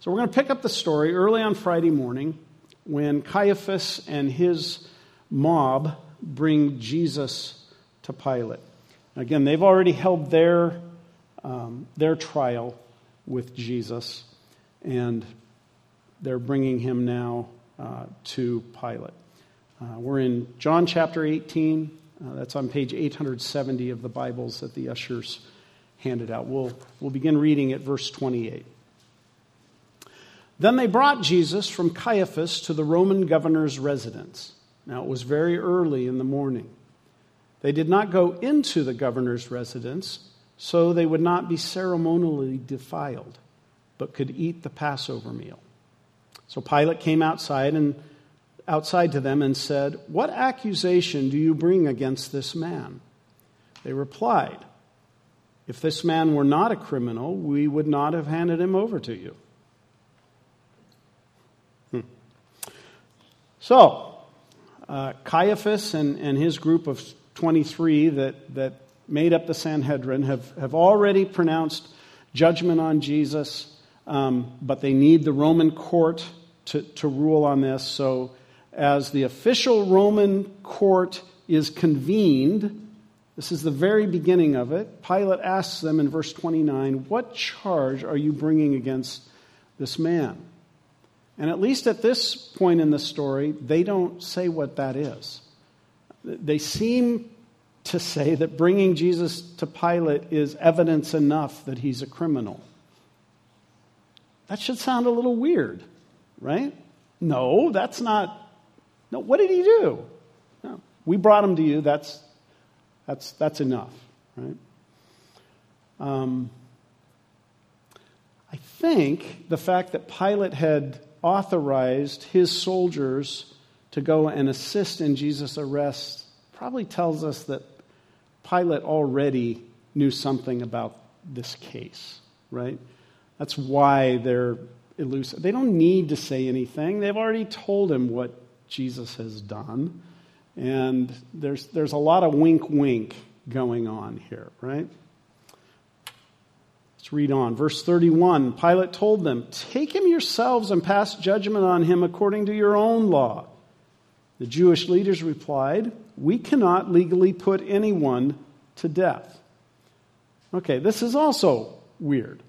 So 0.00 0.10
we're 0.10 0.18
going 0.18 0.28
to 0.28 0.34
pick 0.34 0.50
up 0.50 0.62
the 0.62 0.68
story 0.68 1.14
early 1.14 1.42
on 1.42 1.54
Friday 1.54 1.90
morning 1.90 2.38
when 2.84 3.22
Caiaphas 3.22 4.06
and 4.08 4.30
his 4.30 4.86
mob 5.30 5.96
bring 6.22 6.80
Jesus 6.80 7.60
to 8.02 8.12
Pilate. 8.12 8.60
Again, 9.16 9.44
they've 9.44 9.62
already 9.62 9.92
held 9.92 10.30
their, 10.30 10.80
um, 11.42 11.86
their 11.96 12.14
trial 12.14 12.78
with 13.26 13.54
Jesus, 13.54 14.24
and 14.82 15.24
they're 16.22 16.38
bringing 16.38 16.78
him 16.78 17.04
now 17.04 17.48
uh, 17.78 18.04
to 18.24 18.62
Pilate. 18.80 19.12
Uh, 19.80 19.98
we're 19.98 20.20
in 20.20 20.52
John 20.58 20.86
chapter 20.86 21.24
18. 21.24 21.98
Uh, 22.20 22.34
that's 22.34 22.56
on 22.56 22.68
page 22.68 22.92
870 22.92 23.90
of 23.90 24.02
the 24.02 24.08
Bibles 24.08 24.60
that 24.60 24.74
the 24.74 24.88
ushers 24.88 25.40
handed 25.98 26.30
out. 26.30 26.46
We'll, 26.46 26.72
we'll 27.00 27.10
begin 27.10 27.38
reading 27.38 27.72
at 27.72 27.80
verse 27.80 28.10
28. 28.10 28.66
Then 30.58 30.76
they 30.76 30.88
brought 30.88 31.22
Jesus 31.22 31.68
from 31.68 31.90
Caiaphas 31.90 32.62
to 32.62 32.72
the 32.72 32.82
Roman 32.82 33.26
governor's 33.26 33.78
residence. 33.78 34.52
Now 34.86 35.02
it 35.02 35.08
was 35.08 35.22
very 35.22 35.58
early 35.58 36.08
in 36.08 36.18
the 36.18 36.24
morning. 36.24 36.68
They 37.60 37.72
did 37.72 37.88
not 37.88 38.10
go 38.10 38.32
into 38.32 38.82
the 38.82 38.94
governor's 38.94 39.50
residence, 39.50 40.20
so 40.56 40.92
they 40.92 41.06
would 41.06 41.20
not 41.20 41.48
be 41.48 41.56
ceremonially 41.56 42.60
defiled, 42.64 43.38
but 43.96 44.14
could 44.14 44.30
eat 44.30 44.62
the 44.62 44.70
Passover 44.70 45.32
meal. 45.32 45.60
So 46.48 46.60
Pilate 46.60 47.00
came 47.00 47.22
outside 47.22 47.74
and 47.74 47.94
outside 48.68 49.12
to 49.12 49.20
them 49.20 49.42
and 49.42 49.56
said, 49.56 49.98
"What 50.06 50.30
accusation 50.30 51.30
do 51.30 51.38
you 51.38 51.54
bring 51.54 51.86
against 51.86 52.30
this 52.30 52.54
man?" 52.54 53.00
They 53.82 53.92
replied, 53.92 54.64
"If 55.66 55.80
this 55.80 56.04
man 56.04 56.34
were 56.34 56.44
not 56.44 56.70
a 56.70 56.76
criminal, 56.76 57.34
we 57.34 57.66
would 57.66 57.88
not 57.88 58.12
have 58.12 58.26
handed 58.26 58.60
him 58.60 58.76
over 58.76 59.00
to 59.00 59.14
you." 59.14 59.34
So, 63.68 64.14
uh, 64.88 65.12
Caiaphas 65.24 65.92
and, 65.92 66.18
and 66.20 66.38
his 66.38 66.56
group 66.56 66.86
of 66.86 67.02
23 67.34 68.08
that, 68.08 68.54
that 68.54 68.80
made 69.06 69.34
up 69.34 69.46
the 69.46 69.52
Sanhedrin 69.52 70.22
have, 70.22 70.56
have 70.56 70.74
already 70.74 71.26
pronounced 71.26 71.86
judgment 72.32 72.80
on 72.80 73.02
Jesus, 73.02 73.70
um, 74.06 74.52
but 74.62 74.80
they 74.80 74.94
need 74.94 75.22
the 75.24 75.32
Roman 75.32 75.72
court 75.72 76.24
to, 76.64 76.80
to 76.80 77.08
rule 77.08 77.44
on 77.44 77.60
this. 77.60 77.82
So, 77.82 78.30
as 78.72 79.10
the 79.10 79.24
official 79.24 79.86
Roman 79.86 80.44
court 80.62 81.22
is 81.46 81.70
convened, 81.70 82.88
this 83.36 83.52
is 83.52 83.62
the 83.62 83.70
very 83.70 84.06
beginning 84.06 84.56
of 84.56 84.72
it. 84.72 85.02
Pilate 85.02 85.40
asks 85.40 85.80
them 85.80 86.00
in 86.00 86.08
verse 86.08 86.32
29, 86.32 87.06
What 87.08 87.34
charge 87.34 88.04
are 88.04 88.16
you 88.16 88.32
bringing 88.32 88.74
against 88.74 89.22
this 89.78 89.98
man? 89.98 90.36
And 91.38 91.48
at 91.48 91.60
least 91.60 91.86
at 91.86 92.02
this 92.02 92.34
point 92.34 92.80
in 92.80 92.90
the 92.90 92.98
story, 92.98 93.52
they 93.52 93.84
don't 93.84 94.22
say 94.22 94.48
what 94.48 94.76
that 94.76 94.96
is. 94.96 95.40
They 96.24 96.58
seem 96.58 97.30
to 97.84 98.00
say 98.00 98.34
that 98.34 98.56
bringing 98.56 98.96
Jesus 98.96 99.40
to 99.58 99.66
Pilate 99.66 100.32
is 100.32 100.56
evidence 100.56 101.14
enough 101.14 101.64
that 101.66 101.78
he's 101.78 102.02
a 102.02 102.06
criminal. 102.06 102.60
That 104.48 104.58
should 104.58 104.78
sound 104.78 105.06
a 105.06 105.10
little 105.10 105.36
weird, 105.36 105.82
right? 106.40 106.74
No, 107.20 107.70
that's 107.70 108.00
not. 108.00 108.47
No, 109.10 109.20
what 109.20 109.38
did 109.38 109.50
he 109.50 109.62
do? 109.62 110.04
No, 110.62 110.80
we 111.06 111.16
brought 111.16 111.44
him 111.44 111.56
to 111.56 111.62
you. 111.62 111.80
That's, 111.80 112.20
that's, 113.06 113.32
that's 113.32 113.60
enough, 113.60 113.92
right? 114.36 114.56
Um, 116.00 116.50
I 118.52 118.56
think 118.56 119.48
the 119.48 119.56
fact 119.56 119.92
that 119.92 120.08
Pilate 120.08 120.54
had 120.54 121.00
authorized 121.22 122.22
his 122.24 122.50
soldiers 122.50 123.52
to 123.92 124.00
go 124.00 124.28
and 124.28 124.48
assist 124.48 125.00
in 125.00 125.16
Jesus' 125.16 125.58
arrest 125.58 126.24
probably 126.52 126.84
tells 126.84 127.24
us 127.24 127.44
that 127.44 127.62
Pilate 128.48 128.82
already 128.82 129.62
knew 129.94 130.10
something 130.10 130.62
about 130.62 130.96
this 131.24 131.56
case, 131.56 132.20
right? 132.50 132.78
That's 133.38 133.58
why 133.58 134.18
they're 134.18 134.58
elusive. 134.96 135.42
They 135.42 135.52
don't 135.52 135.76
need 135.76 136.10
to 136.10 136.16
say 136.16 136.48
anything. 136.48 137.00
They've 137.00 137.16
already 137.16 137.44
told 137.44 137.90
him 137.92 138.08
what 138.08 138.40
Jesus 138.68 139.16
has 139.16 139.40
done. 139.40 140.02
And 140.56 141.12
there's, 141.32 141.66
there's 141.68 141.92
a 141.92 141.98
lot 141.98 142.22
of 142.22 142.34
wink 142.34 142.68
wink 142.68 143.14
going 143.48 143.86
on 143.86 144.16
here, 144.28 144.50
right? 144.60 144.88
Let's 146.98 147.12
read 147.12 147.30
on. 147.30 147.54
Verse 147.54 147.82
31 147.82 148.54
Pilate 148.54 148.92
told 148.92 149.24
them, 149.24 149.46
Take 149.50 149.94
him 149.94 150.06
yourselves 150.06 150.70
and 150.70 150.82
pass 150.82 151.14
judgment 151.14 151.64
on 151.64 151.84
him 151.84 152.02
according 152.02 152.46
to 152.46 152.54
your 152.54 152.76
own 152.76 153.08
law. 153.08 153.46
The 154.38 154.46
Jewish 154.46 154.88
leaders 154.88 155.22
replied, 155.22 155.92
We 156.16 156.38
cannot 156.38 156.90
legally 156.90 157.32
put 157.32 157.62
anyone 157.66 158.38
to 158.76 158.88
death. 158.88 159.38
Okay, 160.52 160.78
this 160.78 161.02
is 161.02 161.14
also 161.14 161.74
weird. 162.00 162.42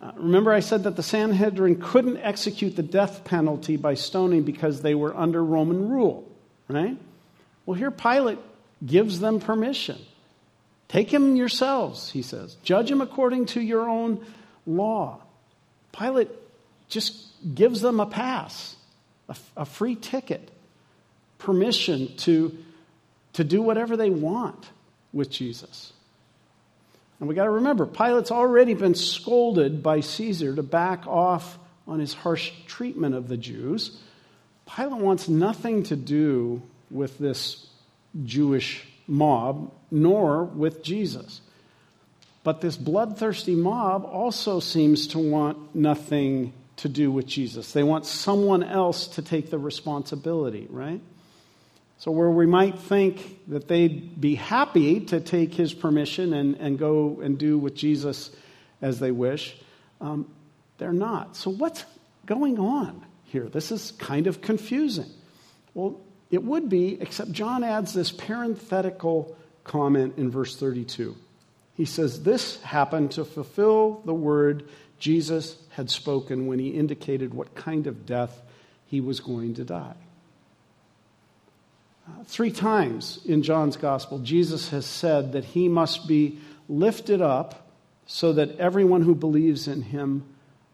Uh, 0.00 0.12
remember, 0.16 0.52
I 0.52 0.60
said 0.60 0.84
that 0.84 0.96
the 0.96 1.02
Sanhedrin 1.02 1.80
couldn't 1.80 2.16
execute 2.18 2.74
the 2.76 2.82
death 2.82 3.24
penalty 3.24 3.76
by 3.76 3.94
stoning 3.94 4.44
because 4.44 4.80
they 4.80 4.94
were 4.94 5.14
under 5.14 5.44
Roman 5.44 5.88
rule, 5.88 6.30
right? 6.68 6.96
Well, 7.66 7.74
here 7.74 7.90
Pilate 7.90 8.38
gives 8.84 9.20
them 9.20 9.40
permission. 9.40 9.98
Take 10.88 11.12
him 11.12 11.36
yourselves, 11.36 12.10
he 12.10 12.22
says. 12.22 12.56
Judge 12.62 12.90
him 12.90 13.00
according 13.00 13.46
to 13.46 13.60
your 13.60 13.88
own 13.88 14.24
law. 14.66 15.20
Pilate 15.92 16.30
just 16.88 17.26
gives 17.54 17.80
them 17.80 18.00
a 18.00 18.06
pass, 18.06 18.76
a, 19.28 19.36
a 19.58 19.64
free 19.64 19.96
ticket, 19.96 20.50
permission 21.38 22.16
to, 22.18 22.56
to 23.34 23.44
do 23.44 23.60
whatever 23.60 23.96
they 23.96 24.10
want 24.10 24.68
with 25.12 25.30
Jesus. 25.30 25.92
And 27.20 27.28
we 27.28 27.34
got 27.34 27.44
to 27.44 27.50
remember, 27.50 27.86
Pilate's 27.86 28.30
already 28.30 28.74
been 28.74 28.94
scolded 28.94 29.82
by 29.82 30.00
Caesar 30.00 30.56
to 30.56 30.62
back 30.62 31.06
off 31.06 31.58
on 31.86 32.00
his 32.00 32.14
harsh 32.14 32.50
treatment 32.66 33.14
of 33.14 33.28
the 33.28 33.36
Jews. 33.36 33.98
Pilate 34.74 35.02
wants 35.02 35.28
nothing 35.28 35.82
to 35.84 35.96
do 35.96 36.62
with 36.90 37.18
this 37.18 37.66
Jewish 38.24 38.86
mob, 39.06 39.70
nor 39.90 40.44
with 40.44 40.82
Jesus. 40.82 41.42
But 42.42 42.62
this 42.62 42.76
bloodthirsty 42.76 43.54
mob 43.54 44.04
also 44.04 44.60
seems 44.60 45.08
to 45.08 45.18
want 45.18 45.74
nothing 45.74 46.54
to 46.76 46.88
do 46.88 47.12
with 47.12 47.26
Jesus. 47.26 47.72
They 47.72 47.82
want 47.82 48.06
someone 48.06 48.62
else 48.62 49.08
to 49.08 49.22
take 49.22 49.50
the 49.50 49.58
responsibility, 49.58 50.66
right? 50.70 51.02
So, 52.00 52.10
where 52.10 52.30
we 52.30 52.46
might 52.46 52.78
think 52.78 53.46
that 53.48 53.68
they'd 53.68 54.18
be 54.18 54.34
happy 54.34 55.00
to 55.00 55.20
take 55.20 55.52
his 55.52 55.74
permission 55.74 56.32
and, 56.32 56.56
and 56.56 56.78
go 56.78 57.20
and 57.22 57.36
do 57.36 57.58
with 57.58 57.74
Jesus 57.74 58.30
as 58.80 59.00
they 59.00 59.10
wish, 59.10 59.54
um, 60.00 60.26
they're 60.78 60.94
not. 60.94 61.36
So, 61.36 61.50
what's 61.50 61.84
going 62.24 62.58
on 62.58 63.04
here? 63.24 63.50
This 63.50 63.70
is 63.70 63.92
kind 63.98 64.26
of 64.28 64.40
confusing. 64.40 65.10
Well, 65.74 66.00
it 66.30 66.42
would 66.42 66.70
be, 66.70 66.98
except 66.98 67.32
John 67.32 67.62
adds 67.62 67.92
this 67.92 68.10
parenthetical 68.10 69.36
comment 69.64 70.14
in 70.16 70.30
verse 70.30 70.56
32. 70.56 71.14
He 71.74 71.84
says, 71.84 72.22
This 72.22 72.62
happened 72.62 73.10
to 73.12 73.26
fulfill 73.26 74.00
the 74.06 74.14
word 74.14 74.70
Jesus 74.98 75.54
had 75.72 75.90
spoken 75.90 76.46
when 76.46 76.60
he 76.60 76.68
indicated 76.68 77.34
what 77.34 77.54
kind 77.54 77.86
of 77.86 78.06
death 78.06 78.40
he 78.86 79.02
was 79.02 79.20
going 79.20 79.52
to 79.56 79.64
die. 79.64 79.96
Three 82.26 82.50
times 82.50 83.20
in 83.24 83.42
John's 83.42 83.76
gospel, 83.76 84.18
Jesus 84.20 84.70
has 84.70 84.86
said 84.86 85.32
that 85.32 85.44
he 85.44 85.68
must 85.68 86.06
be 86.06 86.38
lifted 86.68 87.20
up 87.20 87.68
so 88.06 88.32
that 88.32 88.58
everyone 88.58 89.02
who 89.02 89.14
believes 89.14 89.68
in 89.68 89.82
him 89.82 90.24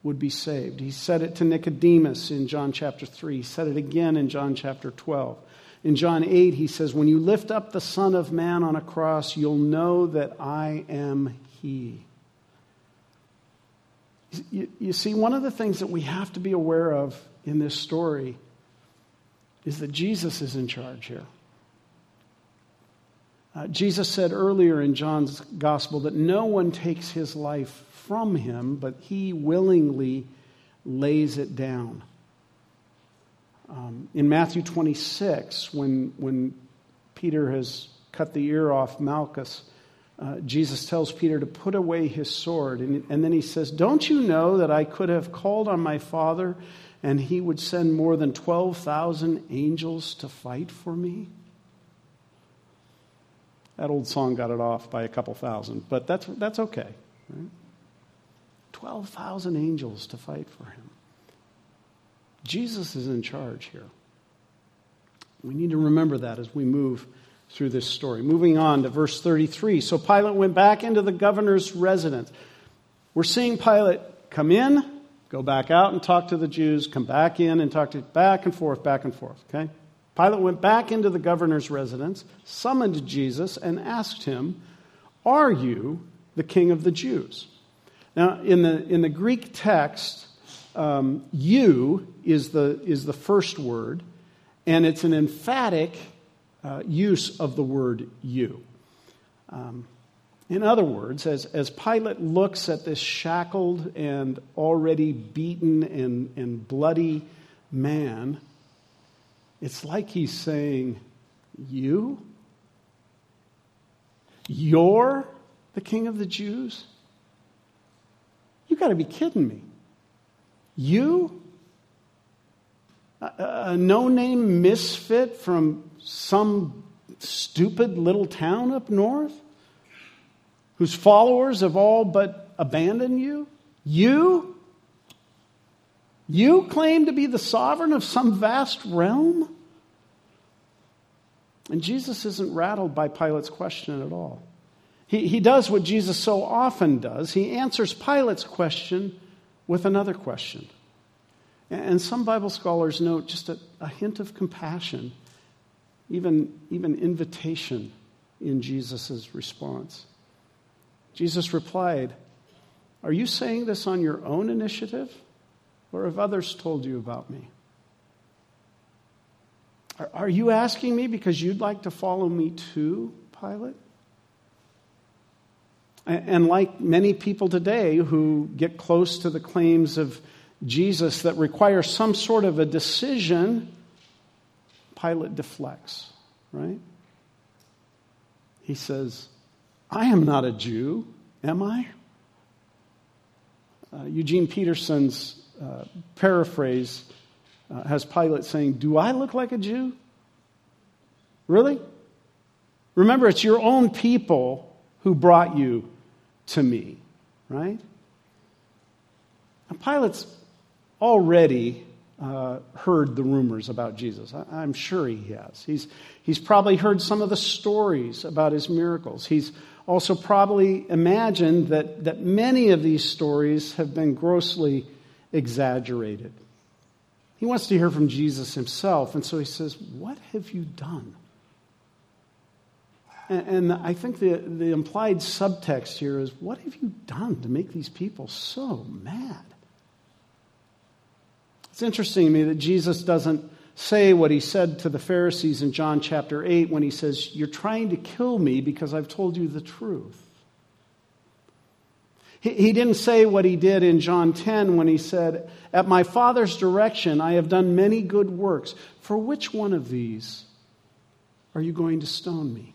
would 0.03 0.19
be 0.19 0.31
saved. 0.31 0.81
He 0.81 0.91
said 0.91 1.23
it 1.23 1.37
to 1.37 1.45
Nicodemus 1.45 2.31
in 2.31 2.47
John 2.47 2.73
chapter 2.73 3.07
3. 3.07 3.39
He 3.39 3.43
said 3.43 3.67
it 3.67 3.77
again 3.77 4.17
in 4.17 4.29
John 4.29 4.55
chapter 4.55 4.91
12. 4.91 5.37
In 5.85 5.97
John 5.97 6.25
8, 6.25 6.55
he 6.55 6.67
says, 6.67 6.95
When 6.95 7.09
you 7.09 7.19
lift 7.19 7.51
up 7.51 7.73
the 7.73 7.81
Son 7.81 8.15
of 8.15 8.33
Man 8.33 8.63
on 8.63 8.77
a 8.77 8.81
cross, 8.81 9.37
you'll 9.37 9.57
know 9.57 10.07
that 10.09 10.37
I 10.41 10.85
am 10.89 11.39
He. 11.61 12.05
You, 14.51 14.69
you, 14.79 14.93
see, 14.93 15.15
one 15.15 15.35
of 15.35 15.43
the 15.43 15.51
things 15.51 15.81
that 15.81 15.89
we 15.89 16.03
have 16.03 16.33
to 16.35 16.41
be 16.41 16.53
aware 16.53 16.93
of 16.93 17.21
in 17.45 17.59
this 17.59 17.75
story 17.75 18.37
is 19.67 19.81
that 19.81 19.93
Jesus 19.93 20.41
is 20.41 20.57
in 20.57 20.69
charge 20.69 21.07
here. 21.07 21.25
Uh, 23.55 23.67
Jesus 23.67 24.09
said 24.09 24.33
earlier 24.33 24.81
in 24.81 24.95
John's 24.95 25.41
gospel 25.41 26.01
that 26.01 26.15
no 26.15 26.45
one 26.45 26.73
takes 26.73 27.11
his 27.11 27.35
life 27.35 27.83
from 28.07 28.37
him, 28.37 28.77
but 28.77 28.95
he 29.01 29.33
willingly 29.33 30.27
lays 30.85 31.37
it 31.37 31.57
down. 31.57 32.03
Um, 33.69 34.09
in 34.15 34.29
Matthew 34.29 34.63
26, 34.63 35.75
when, 35.75 36.13
when 36.17 36.55
Peter 37.15 37.51
has 37.51 37.89
cut 38.13 38.33
the 38.33 38.45
ear 38.45 38.71
off 38.71 39.01
Malchus, 39.01 39.63
uh, 40.19 40.37
Jesus 40.41 40.87
tells 40.87 41.11
Peter 41.11 41.41
to 41.41 41.47
put 41.47 41.75
away 41.75 42.07
his 42.07 42.33
sword. 42.33 42.81
And, 42.81 43.05
and 43.11 43.25
then 43.25 43.33
he 43.33 43.43
says, 43.43 43.71
Don't 43.71 44.09
you 44.09 44.21
know 44.21 44.59
that 44.59 44.71
I 44.71 44.85
could 44.85 45.09
have 45.09 45.33
called 45.33 45.67
on 45.67 45.81
my 45.81 45.99
Father 45.99 46.57
and 47.03 47.21
he 47.21 47.41
would 47.41 47.61
send 47.61 47.95
more 47.95 48.17
than 48.17 48.33
12,000 48.33 49.45
angels 49.51 50.15
to 50.15 50.29
fight 50.29 50.71
for 50.71 50.95
me? 50.95 51.29
That 53.77 53.91
old 53.91 54.07
song 54.07 54.35
got 54.35 54.51
it 54.51 54.61
off 54.61 54.91
by 54.91 55.03
a 55.03 55.09
couple 55.09 55.35
thousand, 55.35 55.89
but 55.89 56.07
that's, 56.07 56.27
that's 56.27 56.59
okay. 56.59 56.89
Right? 57.29 57.51
12,000 58.73 59.57
angels 59.57 60.07
to 60.09 60.17
fight 60.17 60.49
for 60.49 60.65
him. 60.65 60.91
Jesus 62.45 62.97
is 62.97 63.09
in 63.09 63.23
charge 63.23 63.67
here. 63.67 63.87
We 65.43 65.55
need 65.55 65.71
to 65.71 65.77
remember 65.77 66.19
that 66.19 66.39
as 66.39 66.55
we 66.55 66.65
move 66.65 67.07
through 67.51 67.71
this 67.71 67.87
story. 67.87 68.23
Moving 68.23 68.59
on 68.59 68.83
to 68.83 68.89
verse 68.89 69.21
33. 69.21 69.81
So 69.81 69.99
Pilate 69.99 70.35
went 70.35 70.55
back 70.55 70.83
into 70.83 71.03
the 71.03 71.13
governor's 71.13 71.75
residence. 71.75 72.31
We're 73.15 73.25
seeing 73.25 73.59
Pilate 73.59 74.01
come 74.31 74.51
in, 74.51 74.96
go 75.29 75.43
back 75.43 75.71
out 75.71 75.93
and 75.93 76.03
talk 76.03 76.29
to 76.29 76.37
the 76.37 76.49
Jews, 76.49 76.87
come 76.87 77.05
back 77.05 77.41
in 77.41 77.61
and 77.61 77.71
talk 77.71 77.93
to 77.93 77.99
back 78.01 78.45
and 78.45 78.55
forth, 78.55 78.83
back 78.83 79.05
and 79.05 79.15
forth, 79.15 79.43
okay? 79.49 79.71
Pilate 80.17 80.41
went 80.41 80.61
back 80.61 80.91
into 80.91 81.11
the 81.11 81.19
governor's 81.19 81.71
residence, 81.71 82.25
summoned 82.45 83.07
Jesus, 83.07 83.57
and 83.57 83.79
asked 83.79 84.25
him, 84.25 84.61
Are 85.25 85.51
you 85.51 86.07
the 86.37 86.43
king 86.43 86.71
of 86.71 86.85
the 86.85 86.91
Jews? 86.91 87.49
Now, 88.15 88.41
in 88.41 88.63
the, 88.63 88.83
in 88.87 89.03
the 89.03 89.11
Greek 89.11 89.51
text, 89.53 90.27
um, 90.75 91.27
you 91.33 92.15
is 92.25 92.51
the, 92.51 92.81
is 92.85 93.05
the 93.05 93.13
first 93.13 93.59
word, 93.59 94.03
and 94.67 94.87
it's 94.87 95.05
an 95.05 95.13
emphatic 95.13 95.97
uh, 96.65 96.83
use 96.87 97.39
of 97.39 97.57
the 97.57 97.63
word 97.63 98.09
you. 98.23 98.63
Um, 99.51 99.87
in 100.49 100.63
other 100.63 100.85
words, 100.85 101.27
as, 101.27 101.45
as 101.47 101.71
Pilate 101.71 102.21
looks 102.21 102.69
at 102.69 102.85
this 102.85 103.01
shackled 103.01 103.97
and 103.97 104.39
already 104.57 105.13
beaten 105.13 105.83
and, 105.83 106.33
and 106.37 106.67
bloody 106.67 107.25
man, 107.73 108.41
it's 109.61 109.85
like 109.85 110.09
he's 110.09 110.33
saying, 110.33 111.01
You? 111.69 112.23
You're 114.47 115.27
the 115.75 115.81
king 115.81 116.07
of 116.07 116.19
the 116.19 116.27
Jews? 116.27 116.85
You 118.69 118.77
got 118.77 118.89
to 118.89 118.95
be 118.95 119.05
kidding 119.05 119.49
me. 119.49 119.63
You? 120.77 121.43
A, 123.21 123.33
a 123.39 123.77
no 123.77 124.07
name 124.07 124.63
misfit 124.63 125.39
from 125.39 125.91
some 125.99 126.85
stupid 127.19 127.99
little 127.99 128.27
town 128.27 128.71
up 128.71 128.91
north 128.91 129.33
whose 130.77 130.95
followers 130.95 131.61
have 131.61 131.77
all 131.77 132.05
but 132.05 132.51
abandoned 132.59 133.21
you? 133.21 133.47
You? 133.85 134.57
You 136.29 136.65
claim 136.65 137.07
to 137.07 137.13
be 137.13 137.27
the 137.27 137.39
sovereign 137.39 137.93
of 137.93 138.03
some 138.03 138.39
vast 138.39 138.81
realm? 138.85 139.55
And 141.71 141.83
Jesus 141.83 142.25
isn't 142.25 142.55
rattled 142.55 142.95
by 142.95 143.09
Pilate's 143.09 143.51
question 143.51 144.03
at 144.03 144.13
all. 144.13 144.43
He, 145.07 145.29
he 145.29 145.41
does 145.41 145.71
what 145.71 145.85
Jesus 145.85 146.17
so 146.17 146.43
often 146.43 146.99
does. 146.99 147.33
He 147.33 147.53
answers 147.53 147.95
Pilate's 147.95 148.45
question 148.45 149.19
with 149.67 149.85
another 149.85 150.15
question. 150.15 150.69
And 151.71 152.01
some 152.01 152.25
Bible 152.25 152.51
scholars 152.51 153.01
note 153.01 153.27
just 153.27 153.49
a, 153.49 153.59
a 153.81 153.89
hint 153.89 154.21
of 154.21 154.35
compassion, 154.35 155.13
even, 156.09 156.61
even 156.71 156.99
invitation 156.99 157.93
in 158.41 158.63
Jesus' 158.63 159.35
response. 159.35 160.07
Jesus 161.17 161.55
replied, 161.55 162.15
Are 163.03 163.11
you 163.11 163.27
saying 163.27 163.65
this 163.65 163.87
on 163.87 164.03
your 164.03 164.25
own 164.25 164.51
initiative, 164.51 165.11
or 165.91 166.05
have 166.05 166.19
others 166.19 166.55
told 166.55 166.85
you 166.85 166.99
about 166.99 167.31
me? 167.31 167.49
Are, 170.13 170.29
you 170.29 170.51
asking 170.51 170.95
me 170.95 171.07
because 171.07 171.41
you'd 171.41 171.61
like 171.61 171.83
to 171.83 171.91
follow 171.91 172.29
me 172.29 172.51
too, 172.51 173.15
Pilate? 173.41 173.77
And 176.05 176.47
like 176.47 176.81
many 176.83 177.15
people 177.15 177.49
today 177.49 177.97
who 177.97 178.51
get 178.55 178.77
close 178.77 179.21
to 179.21 179.31
the 179.31 179.41
claims 179.41 179.97
of 179.97 180.21
Jesus 180.67 181.23
that 181.23 181.37
require 181.37 181.83
some 181.83 182.15
sort 182.15 182.45
of 182.45 182.59
a 182.59 182.67
decision, 182.67 183.75
Pilate 185.01 185.35
deflects, 185.35 186.11
right? 186.53 186.79
He 188.61 188.75
says, 188.75 189.29
I 189.91 190.07
am 190.07 190.25
not 190.25 190.45
a 190.45 190.53
Jew, 190.53 191.07
am 191.45 191.63
I? 191.63 191.87
Uh, 193.93 194.05
Eugene 194.05 194.47
Peterson's 194.47 195.41
uh, 195.63 195.85
paraphrase 196.17 197.05
uh, 197.71 197.83
has 197.85 198.05
Pilate 198.05 198.45
saying, 198.45 198.75
Do 198.75 198.97
I 198.97 199.13
look 199.13 199.35
like 199.35 199.53
a 199.53 199.59
Jew? 199.59 199.93
Really? 201.49 201.81
Remember, 202.95 203.29
it's 203.29 203.45
your 203.45 203.61
own 203.61 203.91
people 203.91 204.75
who 205.03 205.15
brought 205.15 205.57
you 205.57 205.89
to 206.49 206.63
me, 206.63 206.99
right? 207.49 207.79
Now, 209.71 209.77
Pilate's 209.83 210.27
already 211.01 211.87
uh, 212.21 212.59
heard 212.75 213.15
the 213.15 213.23
rumors 213.23 213.69
about 213.69 213.97
Jesus. 213.97 214.33
I, 214.35 214.63
am 214.63 214.73
sure 214.73 215.07
he 215.07 215.35
has. 215.35 215.63
He's, 215.65 215.87
he's 216.23 216.39
probably 216.39 216.77
heard 216.77 217.03
some 217.03 217.21
of 217.21 217.29
the 217.29 217.37
stories 217.37 218.25
about 218.25 218.53
his 218.53 218.69
miracles. 218.69 219.27
He's 219.27 219.53
also 219.87 220.15
probably 220.15 220.89
imagined 220.91 221.69
that, 221.69 222.05
that 222.05 222.21
many 222.21 222.71
of 222.71 222.83
these 222.83 223.05
stories 223.05 223.75
have 223.75 223.95
been 223.95 224.15
grossly 224.15 224.87
exaggerated. 225.33 226.33
He 227.39 227.47
wants 227.47 227.69
to 227.69 227.79
hear 227.79 227.91
from 227.91 228.09
Jesus 228.09 228.55
himself, 228.55 229.15
and 229.15 229.25
so 229.25 229.39
he 229.39 229.45
says, 229.45 229.77
What 229.79 230.19
have 230.33 230.51
you 230.51 230.63
done? 230.63 231.15
And, 233.29 233.73
I 233.73 233.93
think 233.93 234.21
the, 234.21 234.37
the 234.37 234.71
implied 234.73 235.17
subtext 235.17 235.99
here 235.99 236.21
is 236.21 236.31
what 236.39 236.59
have 236.59 236.77
you 236.77 236.93
done 237.07 237.41
to 237.43 237.49
make 237.49 237.73
these 237.73 237.89
people 237.89 238.29
so 238.29 238.87
mad? 239.03 239.43
It's 241.73 241.83
interesting 241.83 242.27
to 242.27 242.33
me 242.33 242.45
that 242.45 242.55
Jesus 242.55 243.03
doesn't 243.03 243.51
say 243.77 244.15
what 244.15 244.31
he 244.31 244.41
said 244.41 244.81
to 244.81 244.89
the 244.89 244.99
Pharisees 244.99 245.63
in 245.63 245.71
John 245.71 246.01
chapter 246.01 246.45
8 246.45 246.71
when 246.71 246.83
he 246.83 246.91
says, 246.91 247.37
You're 247.37 247.47
trying 247.47 247.91
to 247.91 247.97
kill 247.97 248.39
me 248.39 248.61
because 248.61 248.93
I've 248.93 249.07
told 249.07 249.37
you 249.37 249.47
the 249.47 249.61
truth. 249.61 250.21
He, 252.41 252.73
didn't 252.73 252.95
say 252.95 253.27
what 253.27 253.45
he 253.45 253.57
did 253.57 253.83
in 253.83 253.99
John 253.99 254.33
10 254.33 254.77
when 254.77 254.87
he 254.87 254.99
said, 254.99 255.51
At 255.73 255.89
my 255.89 256.05
Father's 256.05 256.57
direction 256.57 257.21
I 257.21 257.33
have 257.33 257.49
done 257.49 257.75
many 257.75 258.03
good 258.03 258.31
works. 258.31 258.75
For 259.01 259.17
which 259.17 259.53
one 259.53 259.73
of 259.73 259.89
these 259.89 260.45
are 261.55 261.61
you 261.61 261.73
going 261.73 262.01
to 262.01 262.07
stone 262.07 262.55
me? 262.55 262.75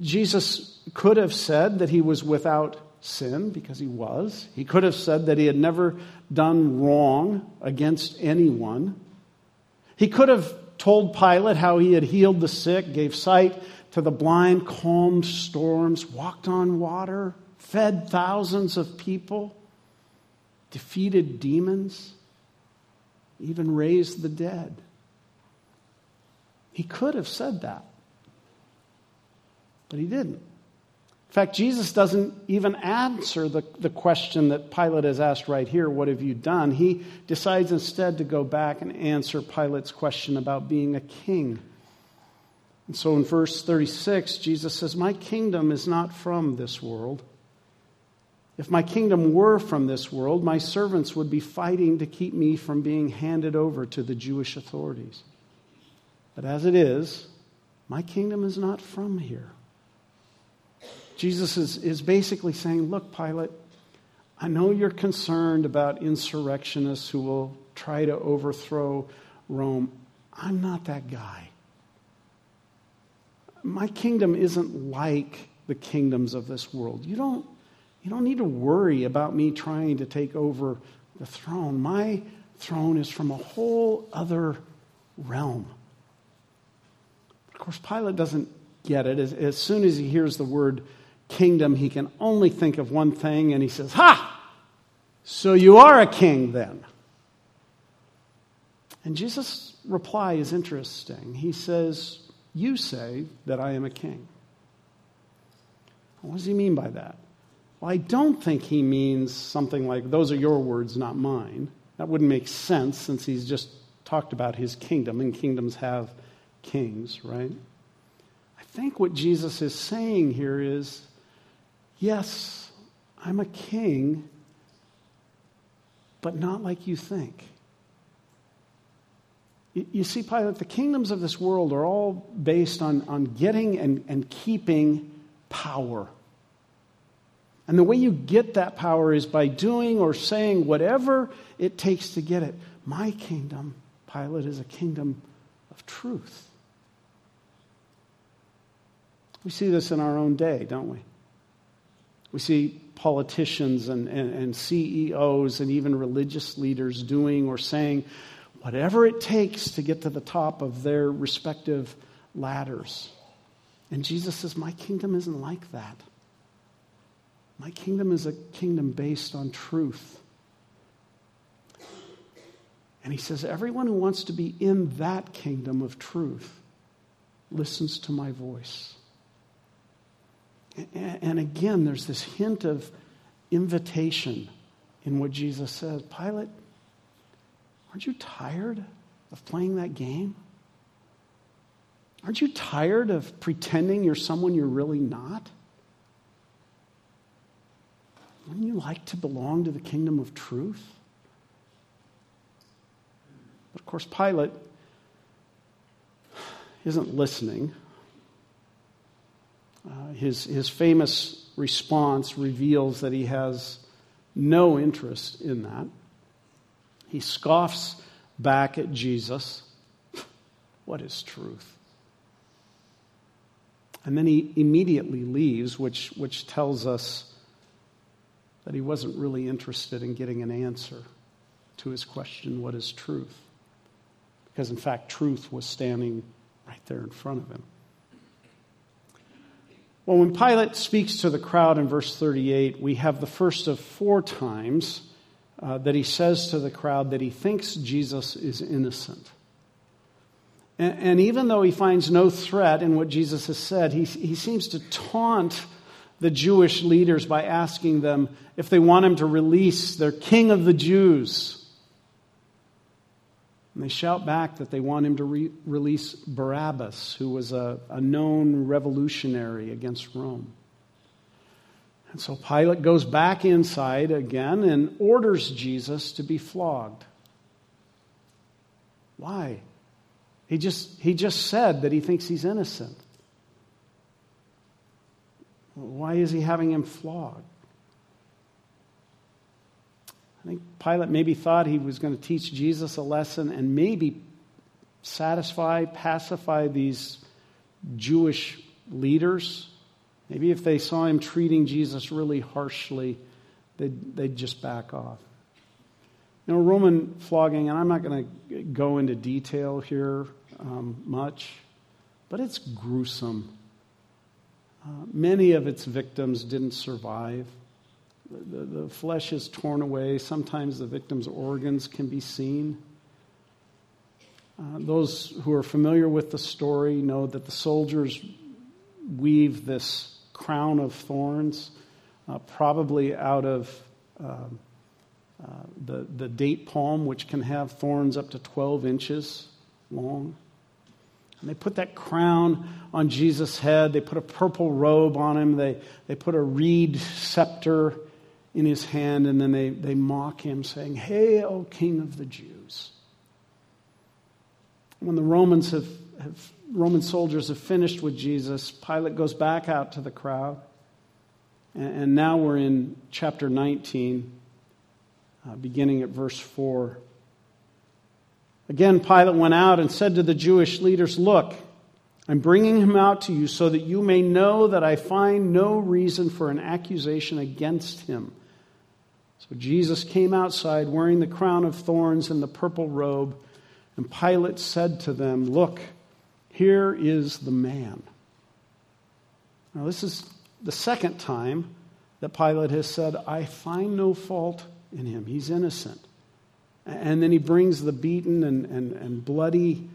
Jesus 0.00 0.80
could 0.94 1.18
have 1.18 1.34
said 1.34 1.80
that 1.80 1.90
he 1.90 2.00
was 2.00 2.24
without 2.24 2.80
sin 3.02 3.50
because 3.50 3.78
he 3.78 3.86
was. 3.86 4.48
He 4.54 4.64
could 4.64 4.84
have 4.84 4.94
said 4.94 5.26
that 5.26 5.36
he 5.36 5.46
had 5.46 5.56
never 5.56 5.96
done 6.32 6.80
wrong 6.80 7.50
against 7.60 8.16
anyone. 8.20 8.98
He 9.96 10.08
could 10.08 10.28
have 10.28 10.52
told 10.78 11.14
Pilate 11.14 11.56
how 11.56 11.78
he 11.78 11.92
had 11.92 12.04
healed 12.04 12.40
the 12.40 12.48
sick, 12.48 12.92
gave 12.92 13.14
sight 13.14 13.60
to 13.92 14.00
the 14.00 14.10
blind, 14.10 14.66
calmed 14.66 15.26
storms, 15.26 16.06
walked 16.06 16.48
on 16.48 16.78
water, 16.78 17.34
fed 17.58 18.08
thousands 18.08 18.76
of 18.76 18.96
people, 18.96 19.56
defeated 20.70 21.40
demons, 21.40 22.14
even 23.40 23.74
raised 23.74 24.22
the 24.22 24.28
dead. 24.28 24.80
He 26.72 26.84
could 26.84 27.14
have 27.14 27.28
said 27.28 27.62
that, 27.62 27.84
but 29.88 29.98
he 29.98 30.06
didn't. 30.06 30.40
In 31.32 31.34
fact, 31.34 31.56
Jesus 31.56 31.94
doesn't 31.94 32.34
even 32.46 32.74
answer 32.74 33.48
the, 33.48 33.64
the 33.78 33.88
question 33.88 34.50
that 34.50 34.70
Pilate 34.70 35.04
has 35.04 35.18
asked 35.18 35.48
right 35.48 35.66
here 35.66 35.88
What 35.88 36.08
have 36.08 36.20
you 36.20 36.34
done? 36.34 36.72
He 36.72 37.06
decides 37.26 37.72
instead 37.72 38.18
to 38.18 38.24
go 38.24 38.44
back 38.44 38.82
and 38.82 38.94
answer 38.94 39.40
Pilate's 39.40 39.92
question 39.92 40.36
about 40.36 40.68
being 40.68 40.94
a 40.94 41.00
king. 41.00 41.58
And 42.86 42.94
so 42.94 43.16
in 43.16 43.24
verse 43.24 43.64
36, 43.64 44.36
Jesus 44.36 44.74
says, 44.74 44.94
My 44.94 45.14
kingdom 45.14 45.72
is 45.72 45.88
not 45.88 46.14
from 46.14 46.56
this 46.56 46.82
world. 46.82 47.22
If 48.58 48.70
my 48.70 48.82
kingdom 48.82 49.32
were 49.32 49.58
from 49.58 49.86
this 49.86 50.12
world, 50.12 50.44
my 50.44 50.58
servants 50.58 51.16
would 51.16 51.30
be 51.30 51.40
fighting 51.40 52.00
to 52.00 52.06
keep 52.06 52.34
me 52.34 52.56
from 52.56 52.82
being 52.82 53.08
handed 53.08 53.56
over 53.56 53.86
to 53.86 54.02
the 54.02 54.14
Jewish 54.14 54.58
authorities. 54.58 55.22
But 56.34 56.44
as 56.44 56.66
it 56.66 56.74
is, 56.74 57.26
my 57.88 58.02
kingdom 58.02 58.44
is 58.44 58.58
not 58.58 58.82
from 58.82 59.16
here. 59.16 59.52
Jesus 61.22 61.56
is, 61.56 61.76
is 61.76 62.02
basically 62.02 62.52
saying, 62.52 62.90
Look, 62.90 63.14
Pilate, 63.14 63.52
I 64.40 64.48
know 64.48 64.72
you're 64.72 64.90
concerned 64.90 65.64
about 65.64 66.02
insurrectionists 66.02 67.08
who 67.08 67.20
will 67.20 67.56
try 67.76 68.04
to 68.04 68.18
overthrow 68.18 69.08
Rome. 69.48 69.92
I'm 70.32 70.60
not 70.60 70.86
that 70.86 71.08
guy. 71.08 71.48
My 73.62 73.86
kingdom 73.86 74.34
isn't 74.34 74.90
like 74.90 75.48
the 75.68 75.76
kingdoms 75.76 76.34
of 76.34 76.48
this 76.48 76.74
world. 76.74 77.06
You 77.06 77.14
don't, 77.14 77.46
you 78.02 78.10
don't 78.10 78.24
need 78.24 78.38
to 78.38 78.44
worry 78.44 79.04
about 79.04 79.32
me 79.32 79.52
trying 79.52 79.98
to 79.98 80.06
take 80.06 80.34
over 80.34 80.76
the 81.20 81.26
throne. 81.26 81.80
My 81.80 82.20
throne 82.58 82.98
is 82.98 83.08
from 83.08 83.30
a 83.30 83.36
whole 83.36 84.08
other 84.12 84.56
realm. 85.16 85.66
Of 87.54 87.60
course, 87.60 87.78
Pilate 87.78 88.16
doesn't 88.16 88.48
get 88.82 89.06
it. 89.06 89.20
As, 89.20 89.32
as 89.32 89.56
soon 89.56 89.84
as 89.84 89.96
he 89.96 90.08
hears 90.08 90.36
the 90.36 90.42
word 90.42 90.82
kingdom, 91.32 91.74
he 91.74 91.88
can 91.88 92.10
only 92.20 92.50
think 92.50 92.78
of 92.78 92.90
one 92.90 93.12
thing, 93.12 93.52
and 93.52 93.62
he 93.62 93.68
says, 93.68 93.92
Ha! 93.94 94.28
So 95.24 95.54
you 95.54 95.78
are 95.78 96.00
a 96.00 96.06
king 96.06 96.52
then. 96.52 96.84
And 99.04 99.16
Jesus' 99.16 99.76
reply 99.84 100.34
is 100.34 100.52
interesting. 100.52 101.34
He 101.34 101.52
says, 101.52 102.18
You 102.54 102.76
say 102.76 103.26
that 103.46 103.60
I 103.60 103.72
am 103.72 103.84
a 103.84 103.90
king. 103.90 104.28
What 106.20 106.36
does 106.36 106.44
he 106.44 106.54
mean 106.54 106.74
by 106.74 106.88
that? 106.88 107.16
Well, 107.80 107.90
I 107.90 107.96
don't 107.96 108.42
think 108.42 108.62
he 108.62 108.82
means 108.82 109.32
something 109.32 109.88
like, 109.88 110.10
Those 110.10 110.30
are 110.30 110.36
your 110.36 110.60
words, 110.60 110.96
not 110.96 111.16
mine. 111.16 111.70
That 111.96 112.08
wouldn't 112.08 112.30
make 112.30 112.48
sense 112.48 112.98
since 112.98 113.26
he's 113.26 113.44
just 113.44 113.68
talked 114.04 114.32
about 114.32 114.56
his 114.56 114.76
kingdom, 114.76 115.20
and 115.20 115.34
kingdoms 115.34 115.76
have 115.76 116.10
kings, 116.62 117.24
right? 117.24 117.52
I 118.58 118.62
think 118.64 119.00
what 119.00 119.14
Jesus 119.14 119.62
is 119.62 119.74
saying 119.74 120.32
here 120.32 120.60
is 120.60 121.06
yes, 122.02 122.70
I'm 123.24 123.38
a 123.38 123.44
king, 123.44 124.28
but 126.20 126.34
not 126.34 126.62
like 126.62 126.86
you 126.86 126.96
think. 126.96 127.44
You 129.74 130.04
see, 130.04 130.22
Pilate, 130.22 130.56
the 130.56 130.66
kingdoms 130.66 131.10
of 131.10 131.20
this 131.20 131.40
world 131.40 131.72
are 131.72 131.86
all 131.86 132.12
based 132.12 132.82
on, 132.82 133.02
on 133.08 133.24
getting 133.24 133.78
and, 133.78 134.04
and 134.08 134.28
keeping 134.28 135.10
power. 135.48 136.08
And 137.66 137.78
the 137.78 137.84
way 137.84 137.96
you 137.96 138.10
get 138.10 138.54
that 138.54 138.76
power 138.76 139.14
is 139.14 139.24
by 139.24 139.46
doing 139.46 139.98
or 139.98 140.12
saying 140.12 140.66
whatever 140.66 141.30
it 141.58 141.78
takes 141.78 142.10
to 142.14 142.20
get 142.20 142.42
it. 142.42 142.54
My 142.84 143.12
kingdom, 143.12 143.76
Pilate, 144.12 144.44
is 144.44 144.60
a 144.60 144.64
kingdom 144.64 145.22
of 145.70 145.86
truth. 145.86 146.48
We 149.44 149.52
see 149.52 149.70
this 149.70 149.90
in 149.90 150.00
our 150.00 150.18
own 150.18 150.36
day, 150.36 150.66
don't 150.68 150.88
we? 150.88 150.98
We 152.32 152.38
see 152.38 152.80
politicians 152.94 153.88
and, 153.88 154.08
and, 154.08 154.32
and, 154.34 154.56
CEOs 154.56 155.60
and 155.60 155.70
even 155.70 155.98
religious 155.98 156.56
leaders 156.56 157.02
doing 157.02 157.48
or 157.48 157.58
saying 157.58 158.04
whatever 158.62 159.06
it 159.06 159.20
takes 159.20 159.72
to 159.72 159.82
get 159.82 160.02
to 160.02 160.10
the 160.10 160.20
top 160.20 160.62
of 160.62 160.82
their 160.82 161.10
respective 161.10 161.94
ladders. 162.34 163.10
And 163.90 164.04
Jesus 164.04 164.34
says, 164.34 164.56
My 164.56 164.72
kingdom 164.72 165.14
isn't 165.14 165.40
like 165.40 165.70
that. 165.72 166.00
My 167.58 167.70
kingdom 167.70 168.12
is 168.12 168.26
a 168.26 168.32
kingdom 168.32 168.92
based 168.92 169.34
on 169.34 169.50
truth. 169.50 170.18
And 173.04 173.12
he 173.12 173.18
says, 173.18 173.44
Everyone 173.44 173.86
who 173.86 173.94
wants 173.94 174.24
to 174.24 174.32
be 174.32 174.54
in 174.58 174.96
that 174.96 175.32
kingdom 175.32 175.82
of 175.82 175.98
truth 175.98 176.60
listens 177.50 177.98
to 178.00 178.12
my 178.12 178.32
voice. 178.32 178.94
And 180.94 181.38
again, 181.38 181.84
there's 181.84 182.06
this 182.06 182.22
hint 182.22 182.64
of 182.64 182.90
invitation 183.50 184.48
in 185.04 185.18
what 185.18 185.30
Jesus 185.30 185.70
says. 185.70 186.02
Pilate, 186.02 186.48
aren't 187.90 188.06
you 188.06 188.14
tired 188.14 188.82
of 189.30 189.44
playing 189.44 189.76
that 189.76 189.94
game? 189.94 190.34
Aren't 192.24 192.40
you 192.40 192.52
tired 192.52 193.10
of 193.10 193.38
pretending 193.40 194.04
you're 194.04 194.14
someone 194.14 194.54
you're 194.54 194.66
really 194.66 195.00
not? 195.00 195.50
Wouldn't 198.46 198.66
you 198.66 198.74
like 198.74 199.04
to 199.06 199.16
belong 199.16 199.64
to 199.64 199.70
the 199.70 199.80
kingdom 199.80 200.18
of 200.18 200.34
truth? 200.34 200.82
But 203.72 203.80
of 203.80 203.86
course, 203.86 204.04
Pilate 204.04 204.52
isn't 206.84 207.14
listening. 207.14 207.74
Uh, 209.88 210.12
his, 210.12 210.44
his 210.44 210.68
famous 210.68 211.44
response 211.56 212.38
reveals 212.38 213.00
that 213.00 213.12
he 213.12 213.26
has 213.26 213.78
no 214.34 214.78
interest 214.78 215.40
in 215.40 215.62
that. 215.62 215.86
He 217.08 217.20
scoffs 217.20 217.96
back 218.38 218.78
at 218.78 218.92
Jesus. 218.92 219.62
What 220.84 221.00
is 221.00 221.22
truth? 221.22 221.76
And 224.04 224.18
then 224.18 224.26
he 224.26 224.52
immediately 224.56 225.22
leaves, 225.22 225.78
which, 225.78 226.10
which 226.16 226.46
tells 226.48 226.86
us 226.86 227.32
that 228.64 228.74
he 228.74 228.80
wasn't 228.80 229.16
really 229.16 229.48
interested 229.48 230.02
in 230.02 230.14
getting 230.14 230.42
an 230.42 230.50
answer 230.50 231.02
to 231.78 231.90
his 231.90 232.04
question, 232.04 232.62
What 232.62 232.74
is 232.74 232.90
truth? 232.92 233.36
Because, 234.46 234.70
in 234.70 234.76
fact, 234.76 235.08
truth 235.08 235.52
was 235.52 235.64
standing 235.64 236.22
right 236.66 236.84
there 236.86 236.98
in 236.98 237.10
front 237.10 237.42
of 237.42 237.48
him. 237.48 237.62
Well, 240.04 240.18
when 240.18 240.34
Pilate 240.34 240.74
speaks 240.74 241.18
to 241.18 241.30
the 241.30 241.38
crowd 241.38 241.78
in 241.78 241.86
verse 241.86 242.16
38, 242.16 242.80
we 242.80 242.96
have 242.96 243.20
the 243.20 243.26
first 243.26 243.68
of 243.68 243.78
four 243.78 244.20
times 244.20 245.02
uh, 245.60 245.78
that 245.78 245.94
he 245.94 246.02
says 246.02 246.48
to 246.48 246.58
the 246.58 246.70
crowd 246.70 247.12
that 247.12 247.20
he 247.20 247.30
thinks 247.30 247.76
Jesus 247.76 248.34
is 248.34 248.60
innocent. 248.60 249.30
And, 250.76 250.98
and, 250.98 251.20
even 251.20 251.46
though 251.46 251.62
he 251.62 251.70
finds 251.70 252.10
no 252.10 252.30
threat 252.30 252.82
in 252.82 252.96
what 252.96 253.08
Jesus 253.08 253.46
has 253.46 253.58
said, 253.58 253.92
he, 253.92 254.04
he 254.04 254.34
seems 254.34 254.68
to 254.68 254.80
taunt 254.90 255.64
the 256.18 256.30
Jewish 256.30 256.82
leaders 256.82 257.24
by 257.26 257.44
asking 257.44 258.00
them 258.00 258.28
if 258.56 258.70
they 258.70 258.80
want 258.80 259.04
him 259.04 259.16
to 259.16 259.26
release 259.26 259.94
their 259.96 260.10
king 260.10 260.50
of 260.50 260.64
the 260.64 260.72
Jews. 260.72 261.61
And 263.74 263.82
they 263.82 263.88
shout 263.88 264.26
back 264.26 264.56
that 264.56 264.70
they 264.70 264.80
want 264.80 265.06
him 265.06 265.16
to 265.16 265.24
re- 265.24 265.50
release 265.64 266.14
Barabbas, 266.14 267.14
who 267.18 267.30
was 267.30 267.52
a, 267.52 267.80
a 267.88 268.00
known 268.00 268.66
revolutionary 268.66 269.70
against 269.70 270.14
Rome. 270.14 270.52
And 272.12 272.20
so 272.20 272.36
Pilate 272.36 272.82
goes 272.82 273.06
back 273.06 273.46
inside 273.46 274.10
again 274.10 274.64
and 274.64 274.96
orders 274.98 275.50
Jesus 275.50 276.12
to 276.12 276.22
be 276.22 276.36
flogged. 276.36 277.04
Why? 279.16 279.60
He 280.46 280.58
just, 280.58 281.00
he 281.00 281.14
just 281.14 281.46
said 281.46 281.82
that 281.82 281.92
he 281.92 282.00
thinks 282.00 282.28
he's 282.28 282.44
innocent. 282.44 282.98
Why 285.74 286.14
is 286.14 286.30
he 286.30 286.42
having 286.42 286.70
him 286.70 286.82
flogged? 286.82 287.46
I 290.44 290.48
think 290.48 290.62
Pilate 290.78 291.08
maybe 291.08 291.34
thought 291.34 291.66
he 291.66 291.78
was 291.78 291.98
going 291.98 292.16
to 292.16 292.20
teach 292.20 292.52
Jesus 292.52 292.96
a 292.96 293.02
lesson 293.02 293.52
and 293.52 293.74
maybe 293.74 294.20
satisfy, 295.02 295.84
pacify 295.84 296.68
these 296.68 297.18
Jewish 297.96 298.58
leaders 298.90 299.68
Maybe 300.32 300.50
if 300.50 300.64
they 300.64 300.78
saw 300.78 301.04
him 301.04 301.18
treating 301.18 301.66
Jesus 301.66 302.10
really 302.10 302.40
harshly, 302.40 303.18
they'd, 303.76 304.16
they'd 304.16 304.34
just 304.34 304.62
back 304.62 304.94
off. 304.94 305.18
You 306.46 306.54
know, 306.54 306.60
Roman 306.60 307.16
flogging, 307.20 307.68
and 307.68 307.78
I'm 307.78 307.88
not 307.88 308.02
going 308.02 308.26
to 308.48 308.62
go 308.62 308.96
into 308.96 309.14
detail 309.14 309.80
here 309.80 310.26
um, 310.58 311.02
much, 311.04 311.52
but 312.30 312.40
it's 312.40 312.56
gruesome. 312.56 313.54
Uh, 314.82 315.04
many 315.12 315.52
of 315.52 315.66
its 315.66 315.84
victims 315.84 316.44
didn't 316.44 316.72
survive. 316.72 317.46
The, 318.32 318.58
the, 318.64 318.88
flesh 318.88 319.32
is 319.32 319.48
torn 319.48 319.82
away. 319.82 320.16
Sometimes 320.16 320.78
the 320.78 320.86
victim's 320.86 321.28
organs 321.28 321.86
can 321.86 322.06
be 322.06 322.20
seen. 322.20 322.78
Uh, 324.58 324.78
those 324.78 325.34
who 325.42 325.52
are 325.52 325.62
familiar 325.62 326.08
with 326.08 326.30
the 326.30 326.38
story 326.38 326.94
know 326.94 327.26
that 327.26 327.44
the 327.44 327.50
soldiers 327.50 328.24
weave 329.18 329.66
this 329.66 330.16
crown 330.32 330.78
of 330.78 330.94
thorns, 330.94 331.70
uh, 332.26 332.38
probably 332.38 333.14
out 333.14 333.44
of 333.44 333.82
um, 334.18 334.58
uh, 335.42 335.48
the, 335.84 336.06
the 336.16 336.28
date 336.28 336.66
palm, 336.66 337.04
which 337.04 337.28
can 337.28 337.42
have 337.42 337.72
thorns 337.72 338.16
up 338.16 338.30
to 338.30 338.38
12 338.38 338.86
inches 338.86 339.46
long. 339.90 340.34
And 341.40 341.50
they 341.50 341.54
put 341.54 341.74
that 341.74 341.94
crown 341.94 342.68
on 342.94 343.10
Jesus' 343.10 343.58
head. 343.58 343.92
They 343.92 344.00
put 344.00 344.16
a 344.16 344.22
purple 344.22 344.72
robe 344.72 345.18
on 345.18 345.36
him. 345.36 345.56
They, 345.56 345.82
they 346.06 346.14
put 346.14 346.34
a 346.34 346.40
reed 346.40 346.98
scepter 346.98 347.98
in 348.54 348.66
his 348.66 348.84
hand, 348.84 349.26
and 349.26 349.40
then 349.40 349.52
they, 349.52 349.70
they 349.70 349.94
mock 349.94 350.40
him, 350.40 350.62
saying, 350.62 350.96
Hail, 350.96 351.66
King 351.70 352.00
of 352.00 352.16
the 352.16 352.26
Jews. 352.26 352.90
When 355.00 355.16
the 355.16 355.22
Romans 355.22 355.70
have, 355.70 355.86
have 356.22 356.52
Roman 356.70 357.02
soldiers 357.02 357.48
have 357.48 357.58
finished 357.58 358.02
with 358.02 358.16
Jesus, 358.16 358.70
Pilate 358.70 359.16
goes 359.16 359.34
back 359.34 359.68
out 359.68 359.92
to 359.92 360.00
the 360.00 360.10
crowd. 360.10 360.60
And, 361.74 362.02
and 362.02 362.14
now 362.14 362.36
we're 362.36 362.58
in 362.58 362.96
chapter 363.10 363.48
19 363.48 364.30
uh, 365.48 365.56
beginning 365.56 366.02
at 366.02 366.10
verse 366.10 366.38
4. 366.38 366.98
Again, 368.68 369.00
Pilate 369.00 369.34
went 369.34 369.54
out 369.54 369.80
and 369.80 369.90
said 369.90 370.14
to 370.16 370.22
the 370.22 370.34
Jewish 370.34 370.80
leaders, 370.80 371.18
Look, 371.18 371.54
I'm 372.28 372.38
bringing 372.38 372.80
him 372.80 372.96
out 372.96 373.22
to 373.22 373.32
you 373.32 373.46
so 373.46 373.68
that 373.68 373.80
you 373.80 374.02
may 374.02 374.22
know 374.22 374.68
that 374.68 374.84
I 374.84 374.96
find 374.96 375.52
no 375.52 375.78
reason 375.78 376.30
for 376.30 376.50
an 376.50 376.58
accusation 376.58 377.38
against 377.38 378.02
him. 378.02 378.32
So 379.48 379.56
Jesus 379.56 380.04
came 380.04 380.32
outside 380.32 380.88
wearing 380.88 381.20
the 381.20 381.26
crown 381.26 381.64
of 381.64 381.74
thorns 381.74 382.30
and 382.30 382.42
the 382.42 382.48
purple 382.48 382.88
robe, 382.88 383.36
and 383.96 384.10
Pilate 384.10 384.58
said 384.58 385.00
to 385.00 385.12
them, 385.12 385.50
Look, 385.50 385.80
here 386.50 386.94
is 386.94 387.38
the 387.38 387.50
man. 387.50 388.02
Now, 389.74 389.84
this 389.84 390.02
is 390.02 390.24
the 390.62 390.72
second 390.72 391.18
time 391.18 391.74
that 392.20 392.30
Pilate 392.30 392.70
has 392.70 392.86
said, 392.86 393.16
I 393.26 393.44
find 393.44 393.96
no 393.96 394.14
fault 394.14 394.64
in 394.92 395.06
him. 395.06 395.26
He's 395.26 395.50
innocent. 395.50 396.00
And 396.86 397.22
then 397.22 397.32
he 397.32 397.38
brings 397.38 397.82
the 397.82 397.92
beaten 397.92 398.44
and, 398.44 398.66
and, 398.66 398.92
and 398.92 399.24
bloody 399.24 399.88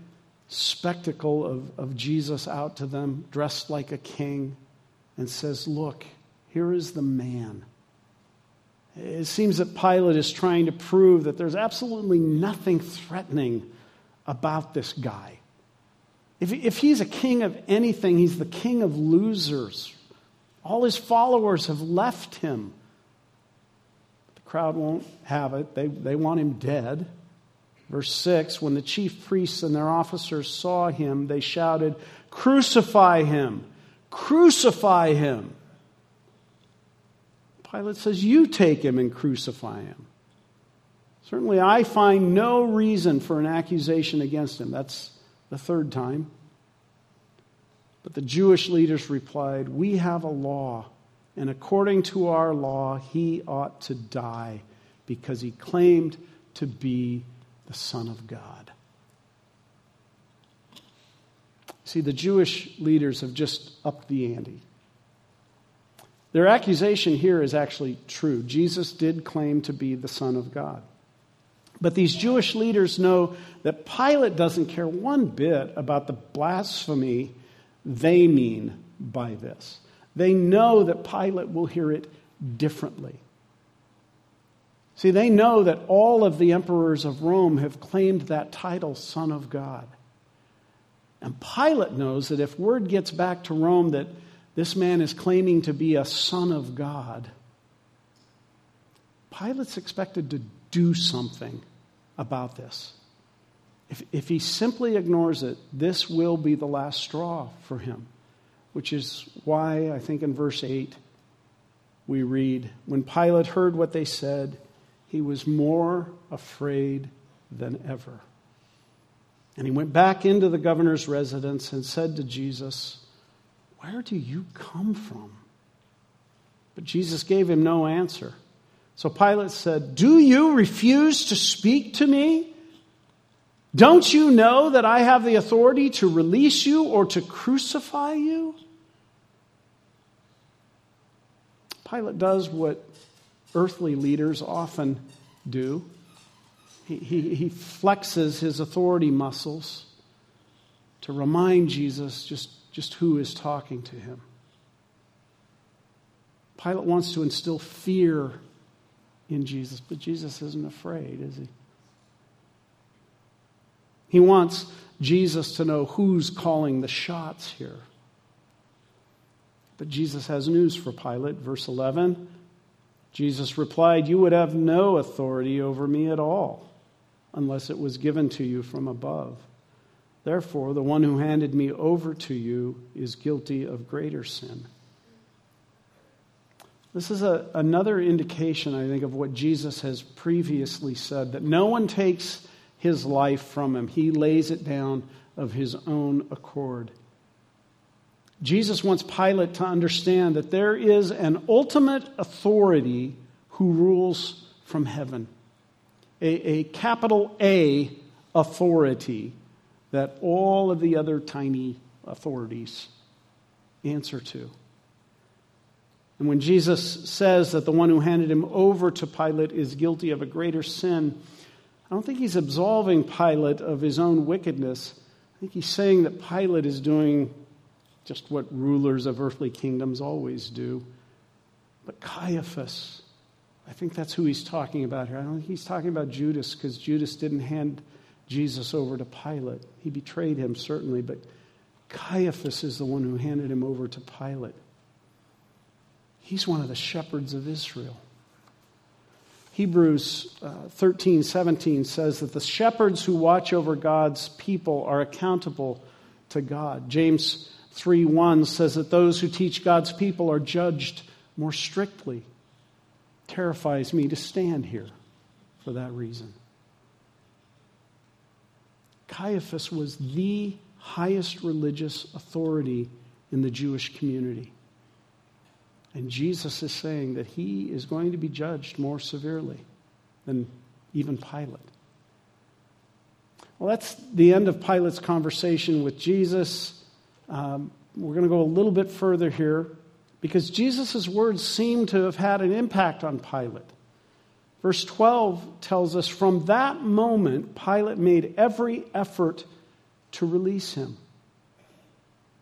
spectacle 0.50 1.46
of, 1.46 1.80
of 1.80 1.96
Jesus 1.96 2.48
out 2.48 2.78
to 2.78 2.86
them, 2.86 3.26
dressed 3.32 3.70
like 3.70 3.92
a 3.92 3.98
king, 3.98 4.56
and 5.16 5.30
says, 5.30 5.68
Look, 5.68 6.06
here 6.50 6.74
is 6.74 6.92
the 6.92 7.02
man. 7.02 7.66
It 9.00 9.26
seems 9.26 9.58
that 9.58 9.76
Pilate 9.76 10.16
is 10.16 10.32
trying 10.32 10.66
to 10.66 10.72
prove 10.72 11.26
that 11.26 11.38
there's 11.38 11.56
absolutely 11.56 12.20
nothing 12.20 12.80
threatening 12.80 13.70
about 14.26 14.74
this 14.74 14.94
guy. 14.94 15.40
If, 16.40 16.52
if 16.52 16.78
he's 16.78 17.02
a 17.02 17.06
king 17.06 17.44
of 17.44 17.58
anything, 17.68 18.18
he's 18.18 18.38
the 18.38 18.46
king 18.46 18.84
of 18.84 18.98
losers. 18.98 19.94
All 20.64 20.84
his 20.84 20.98
followers 20.98 21.68
have 21.68 21.82
left 21.82 22.36
him 22.36 22.74
The 24.36 24.42
crowd 24.42 24.76
won't 24.76 25.06
have 25.24 25.54
it. 25.54 25.74
They, 25.76 25.88
they 25.88 26.16
want 26.16 26.40
him 26.40 26.54
dead. 26.54 27.08
Verse 27.90 28.14
6 28.14 28.62
When 28.62 28.74
the 28.74 28.82
chief 28.82 29.26
priests 29.28 29.64
and 29.64 29.76
their 29.76 29.90
officers 29.90 30.50
saw 30.50 30.90
him, 30.90 31.28
they 31.28 31.40
shouted, 31.40 31.96
Crucify 32.30 33.24
him! 33.24 33.64
Crucify 34.10 35.14
him! 35.14 35.54
Pilate 37.72 37.98
says, 37.98 38.24
You 38.24 38.48
take 38.48 38.84
him 38.84 38.98
and 38.98 39.14
crucify 39.14 39.82
him. 39.82 40.06
Certainly, 41.24 41.60
I 41.60 41.84
find 41.84 42.34
no 42.34 42.64
reason 42.64 43.20
for 43.20 43.40
an 43.40 43.46
accusation 43.46 44.22
against 44.22 44.62
him. 44.62 44.72
That's 44.72 45.12
the 45.50 45.58
third 45.58 45.92
time. 45.92 46.32
But 48.04 48.14
the 48.14 48.22
Jewish 48.22 48.70
leaders 48.70 49.10
replied, 49.10 49.68
We 49.68 49.98
have 49.98 50.24
a 50.24 50.30
law 50.30 50.86
and 51.38 51.52
according 51.52 52.04
to 52.04 52.30
our 52.30 52.54
law, 52.54 52.98
he 52.98 53.44
ought 53.48 53.82
to 53.82 53.96
die 53.96 54.64
because 55.06 55.40
he 55.40 55.52
claimed 55.52 56.18
to 56.56 56.66
be 56.66 57.24
the 57.68 57.76
Son 57.76 58.10
of 58.10 58.26
God. 58.26 58.72
See, 61.86 62.02
the 62.02 62.12
Jewish 62.12 62.78
leaders 62.80 63.22
have 63.22 63.34
just 63.34 63.72
upped 63.86 64.08
the 64.08 64.36
ante. 64.36 64.62
Their 66.38 66.46
accusation 66.46 67.16
here 67.16 67.42
is 67.42 67.56
actually 67.56 67.98
true. 68.08 68.44
Jesus 68.44 68.92
did 68.92 69.24
claim 69.24 69.64
to 69.64 69.74
be 69.74 69.96
the 69.96 70.08
Son 70.08 70.36
of 70.36 70.54
God. 70.54 70.84
But 71.82 71.96
these 71.96 72.14
Jewish 72.14 72.54
leaders 72.54 73.00
know 73.00 73.36
that 73.64 73.88
Pilate 73.88 74.36
doesn't 74.36 74.68
care 74.68 74.88
one 74.88 75.26
bit 75.26 75.74
about 75.76 76.06
the 76.06 76.14
blasphemy 76.14 77.32
they 77.84 78.28
mean 78.28 78.78
by 79.00 79.34
this. 79.34 79.80
They 80.16 80.36
know 80.36 80.84
that 80.84 81.04
Pilate 81.04 81.50
will 81.50 81.66
hear 81.66 81.92
it 81.92 82.08
differently. 82.56 83.16
See, 84.96 85.10
they 85.10 85.32
know 85.32 85.64
that 85.64 85.86
all 85.88 86.24
of 86.24 86.38
the 86.38 86.52
emperors 86.52 87.04
of 87.04 87.24
Rome 87.24 87.58
have 87.58 87.80
claimed 87.80 88.28
that 88.28 88.52
title, 88.52 88.94
Son 88.94 89.32
of 89.32 89.50
God. 89.50 89.88
And 91.20 91.42
Pilate 91.42 91.94
knows 91.94 92.28
that 92.28 92.40
if 92.40 92.60
word 92.60 92.90
gets 92.90 93.10
back 93.10 93.46
to 93.46 93.56
Rome 93.56 93.90
that 93.90 94.06
this 94.58 94.76
man 94.76 95.00
is 95.00 95.14
claiming 95.14 95.62
to 95.62 95.74
be 95.74 95.96
a 95.96 96.04
son 96.04 96.52
of 96.52 96.76
God, 96.76 97.30
Pilate's 99.32 99.78
expected 99.78 100.32
to 100.32 100.42
do 100.72 100.94
something 100.94 101.62
about 102.18 102.58
this. 102.58 102.92
If, 103.90 104.04
if 104.12 104.28
he 104.28 104.40
simply 104.40 104.98
ignores 104.98 105.44
it, 105.44 105.58
this 105.72 106.10
will 106.10 106.36
be 106.36 106.56
the 106.56 106.68
last 106.68 107.00
straw 107.00 107.48
for 107.64 107.80
him 107.80 108.08
which 108.78 108.94
is 108.94 109.28
why 109.44 109.90
I 109.92 109.98
think 109.98 110.22
in 110.22 110.36
verse 110.36 110.64
8 110.64 110.96
we 112.06 112.22
read 112.22 112.70
When 112.86 113.02
Pilate 113.02 113.48
heard 113.48 113.76
what 113.76 113.92
they 113.92 114.06
said, 114.06 114.56
he 115.08 115.20
was 115.20 115.48
more 115.48 116.12
afraid 116.30 117.10
than 117.52 117.84
ever. 117.88 118.20
And 119.58 119.66
he 119.66 119.72
went 119.72 119.92
back 119.92 120.28
into 120.28 120.48
the 120.50 120.60
governor's 120.60 121.08
residence 121.08 121.74
and 121.74 121.84
said 121.84 122.18
to 122.18 122.24
Jesus, 122.24 123.00
Where 123.80 124.02
do 124.02 124.16
you 124.16 124.46
come 124.54 124.94
from? 124.94 125.32
But 126.76 126.84
Jesus 126.84 127.24
gave 127.24 127.50
him 127.50 127.64
no 127.64 127.88
answer. 127.88 128.34
So 128.96 129.10
Pilate 129.10 129.52
said, 129.52 129.96
Do 129.96 130.18
you 130.18 130.54
refuse 130.54 131.26
to 131.30 131.36
speak 131.36 131.96
to 131.96 132.08
me? 132.08 132.54
Don't 133.76 134.12
you 134.12 134.32
know 134.32 134.72
that 134.72 134.86
I 134.86 135.00
have 135.00 135.24
the 135.24 135.36
authority 135.36 135.92
to 135.92 136.10
release 136.10 136.66
you 136.66 136.86
or 136.86 137.06
to 137.08 137.22
crucify 137.22 138.14
you? 138.14 138.56
Pilate 141.90 142.18
does 142.18 142.50
what 142.50 142.84
earthly 143.56 143.96
leaders 143.96 144.42
often 144.42 145.00
do. 145.50 145.86
He, 146.86 146.98
he, 146.98 147.36
he, 147.36 147.50
flexes 147.50 148.40
his 148.40 148.60
authority 148.60 149.12
muscles 149.12 149.86
to 151.02 151.14
remind 151.14 151.70
Jesus 151.70 152.26
just, 152.26 152.50
just 152.78 152.94
who 152.94 153.18
is 153.18 153.34
talking 153.34 153.82
to 153.82 153.96
him. 153.96 154.22
Pilate 156.62 156.86
wants 156.86 157.12
to 157.16 157.24
instill 157.24 157.58
fear 157.58 158.34
in 159.30 159.48
Jesus, 159.48 159.80
but 159.80 159.98
Jesus 159.98 160.44
isn't 160.44 160.64
afraid, 160.64 161.20
is 161.20 161.38
he? 161.38 161.48
He 164.10 164.20
wants 164.20 164.68
Jesus 165.02 165.56
to 165.56 165.66
know 165.66 165.86
who's 165.86 166.30
calling 166.30 166.82
the 166.82 166.88
shots 166.88 167.50
here. 167.50 167.80
But 169.80 169.90
Jesus 169.90 170.28
has 170.28 170.48
news 170.48 170.76
for 170.76 170.92
Pilate. 170.92 171.38
Verse 171.38 171.68
11 171.68 172.28
Jesus 173.12 173.58
replied, 173.58 174.08
You 174.08 174.20
would 174.20 174.34
have 174.34 174.54
no 174.54 174.98
authority 174.98 175.60
over 175.64 175.88
me 175.88 176.12
at 176.12 176.20
all 176.20 176.70
unless 177.34 177.72
it 177.72 177.80
was 177.80 177.98
given 177.98 178.30
to 178.30 178.44
you 178.44 178.62
from 178.62 178.88
above. 178.88 179.40
Therefore, 180.28 180.74
the 180.74 180.84
one 180.84 181.04
who 181.04 181.20
handed 181.20 181.56
me 181.56 181.72
over 181.72 182.14
to 182.14 182.34
you 182.34 182.84
is 182.94 183.16
guilty 183.16 183.64
of 183.64 183.88
greater 183.88 184.26
sin. 184.26 184.66
This 186.94 187.10
is 187.12 187.24
a, 187.24 187.50
another 187.54 187.98
indication, 187.98 188.76
I 188.76 188.90
think, 188.90 189.04
of 189.04 189.14
what 189.14 189.34
Jesus 189.34 189.80
has 189.84 190.02
previously 190.02 190.96
said 190.96 191.32
that 191.32 191.44
no 191.44 191.68
one 191.68 191.88
takes 191.88 192.46
his 192.78 193.06
life 193.06 193.42
from 193.42 193.74
him, 193.74 193.88
he 193.88 194.12
lays 194.12 194.52
it 194.52 194.66
down 194.66 195.08
of 195.38 195.54
his 195.54 195.76
own 195.88 196.28
accord. 196.30 196.92
Jesus 198.44 198.84
wants 198.84 199.04
Pilate 199.04 199.54
to 199.54 199.66
understand 199.66 200.36
that 200.36 200.52
there 200.52 200.76
is 200.76 201.10
an 201.10 201.42
ultimate 201.48 202.04
authority 202.18 203.16
who 203.52 203.72
rules 203.72 204.44
from 204.66 204.88
heaven, 204.88 205.30
a, 206.22 206.28
a 206.28 206.64
capital 206.66 207.34
A 207.40 207.90
authority 208.36 209.32
that 209.92 210.18
all 210.22 210.72
of 210.72 210.80
the 210.80 210.98
other 210.98 211.20
tiny 211.20 211.80
authorities 212.06 212.88
answer 213.84 214.20
to. 214.20 214.50
And 216.20 216.28
when 216.28 216.40
Jesus 216.40 217.10
says 217.10 217.52
that 217.52 217.66
the 217.66 217.72
one 217.72 217.90
who 217.90 218.00
handed 218.00 218.32
him 218.32 218.46
over 218.46 218.90
to 218.92 219.08
Pilate 219.08 219.52
is 219.52 219.76
guilty 219.76 220.10
of 220.10 220.22
a 220.22 220.26
greater 220.26 220.64
sin, 220.64 221.20
I 221.90 221.94
don't 221.94 222.06
think 222.06 222.20
he's 222.20 222.36
absolving 222.36 223.04
Pilate 223.04 223.62
of 223.62 223.82
his 223.82 224.00
own 224.00 224.26
wickedness. 224.26 224.94
I 224.98 225.40
think 225.40 225.54
he's 225.54 225.68
saying 225.68 226.04
that 226.04 226.22
Pilate 226.22 226.66
is 226.66 226.82
doing 226.82 227.34
just 228.04 228.32
what 228.32 228.46
rulers 228.52 229.06
of 229.06 229.22
earthly 229.22 229.50
kingdoms 229.50 230.02
always 230.02 230.50
do. 230.50 230.84
But 231.86 232.00
Caiaphas, 232.00 233.04
I 233.68 233.74
think 233.74 233.94
that's 233.94 234.14
who 234.14 234.26
he's 234.26 234.44
talking 234.44 234.84
about 234.84 235.08
here. 235.08 235.18
I 235.18 235.22
don't 235.22 235.36
think 235.36 235.48
he's 235.48 235.66
talking 235.66 235.90
about 235.90 236.10
Judas 236.10 236.56
because 236.56 236.78
Judas 236.78 237.16
didn't 237.16 237.42
hand 237.42 237.82
Jesus 238.28 238.74
over 238.74 238.98
to 238.98 239.06
Pilate. 239.06 239.62
He 239.80 239.90
betrayed 239.90 240.38
him, 240.38 240.56
certainly, 240.56 241.02
but 241.02 241.18
Caiaphas 241.90 242.64
is 242.64 242.78
the 242.78 242.86
one 242.86 243.04
who 243.04 243.16
handed 243.16 243.50
him 243.50 243.64
over 243.64 243.88
to 243.88 244.02
Pilate. 244.02 244.56
He's 246.22 246.48
one 246.48 246.62
of 246.62 246.68
the 246.68 246.76
shepherds 246.76 247.34
of 247.34 247.48
Israel. 247.48 247.98
Hebrews 249.54 250.36
uh, 250.44 250.54
13, 250.70 251.24
17 251.24 251.84
says 251.86 252.20
that 252.20 252.34
the 252.34 252.42
shepherds 252.42 253.04
who 253.04 253.16
watch 253.16 253.54
over 253.54 253.76
God's 253.76 254.30
people 254.30 254.84
are 254.84 255.02
accountable 255.02 255.82
to 256.30 256.42
God. 256.42 256.90
James 256.90 257.50
3 257.72 258.06
1 258.06 258.46
says 258.46 258.76
that 258.76 258.92
those 258.92 259.20
who 259.20 259.28
teach 259.28 259.64
God's 259.64 259.94
people 259.94 260.32
are 260.32 260.40
judged 260.40 261.02
more 261.38 261.52
strictly. 261.52 262.24
Terrifies 263.28 263.94
me 263.94 264.08
to 264.10 264.16
stand 264.16 264.66
here 264.66 264.90
for 265.64 265.74
that 265.74 265.92
reason. 265.92 266.34
Caiaphas 269.08 269.72
was 269.72 269.98
the 269.98 270.56
highest 270.78 271.44
religious 271.44 272.14
authority 272.14 272.90
in 273.32 273.42
the 273.42 273.52
Jewish 273.52 273.98
community. 273.98 274.52
And 275.94 276.10
Jesus 276.10 276.62
is 276.64 276.72
saying 276.72 277.16
that 277.16 277.28
he 277.28 277.72
is 277.72 277.86
going 277.86 278.12
to 278.12 278.18
be 278.18 278.30
judged 278.30 278.78
more 278.78 279.00
severely 279.00 279.58
than 280.26 280.48
even 280.94 281.18
Pilate. 281.18 281.60
Well, 283.60 283.70
that's 283.70 283.96
the 284.14 284.34
end 284.34 284.48
of 284.48 284.62
Pilate's 284.62 285.00
conversation 285.00 285.84
with 285.84 285.98
Jesus. 285.98 286.84
Um, 287.28 287.72
we're 287.96 288.14
going 288.14 288.24
to 288.24 288.30
go 288.30 288.42
a 288.42 288.44
little 288.44 288.72
bit 288.72 288.92
further 288.92 289.30
here 289.30 289.68
because 290.22 290.50
Jesus' 290.50 291.08
words 291.08 291.44
seem 291.44 291.88
to 291.88 292.04
have 292.04 292.16
had 292.16 292.42
an 292.42 292.52
impact 292.52 293.04
on 293.04 293.20
Pilate. 293.20 293.66
Verse 294.62 294.84
12 294.86 295.62
tells 295.62 295.96
us 295.96 296.08
from 296.08 296.46
that 296.46 296.82
moment, 296.82 297.56
Pilate 297.56 297.98
made 297.98 298.34
every 298.38 298.84
effort 298.94 299.46
to 300.14 300.26
release 300.26 300.74
him. 300.74 300.98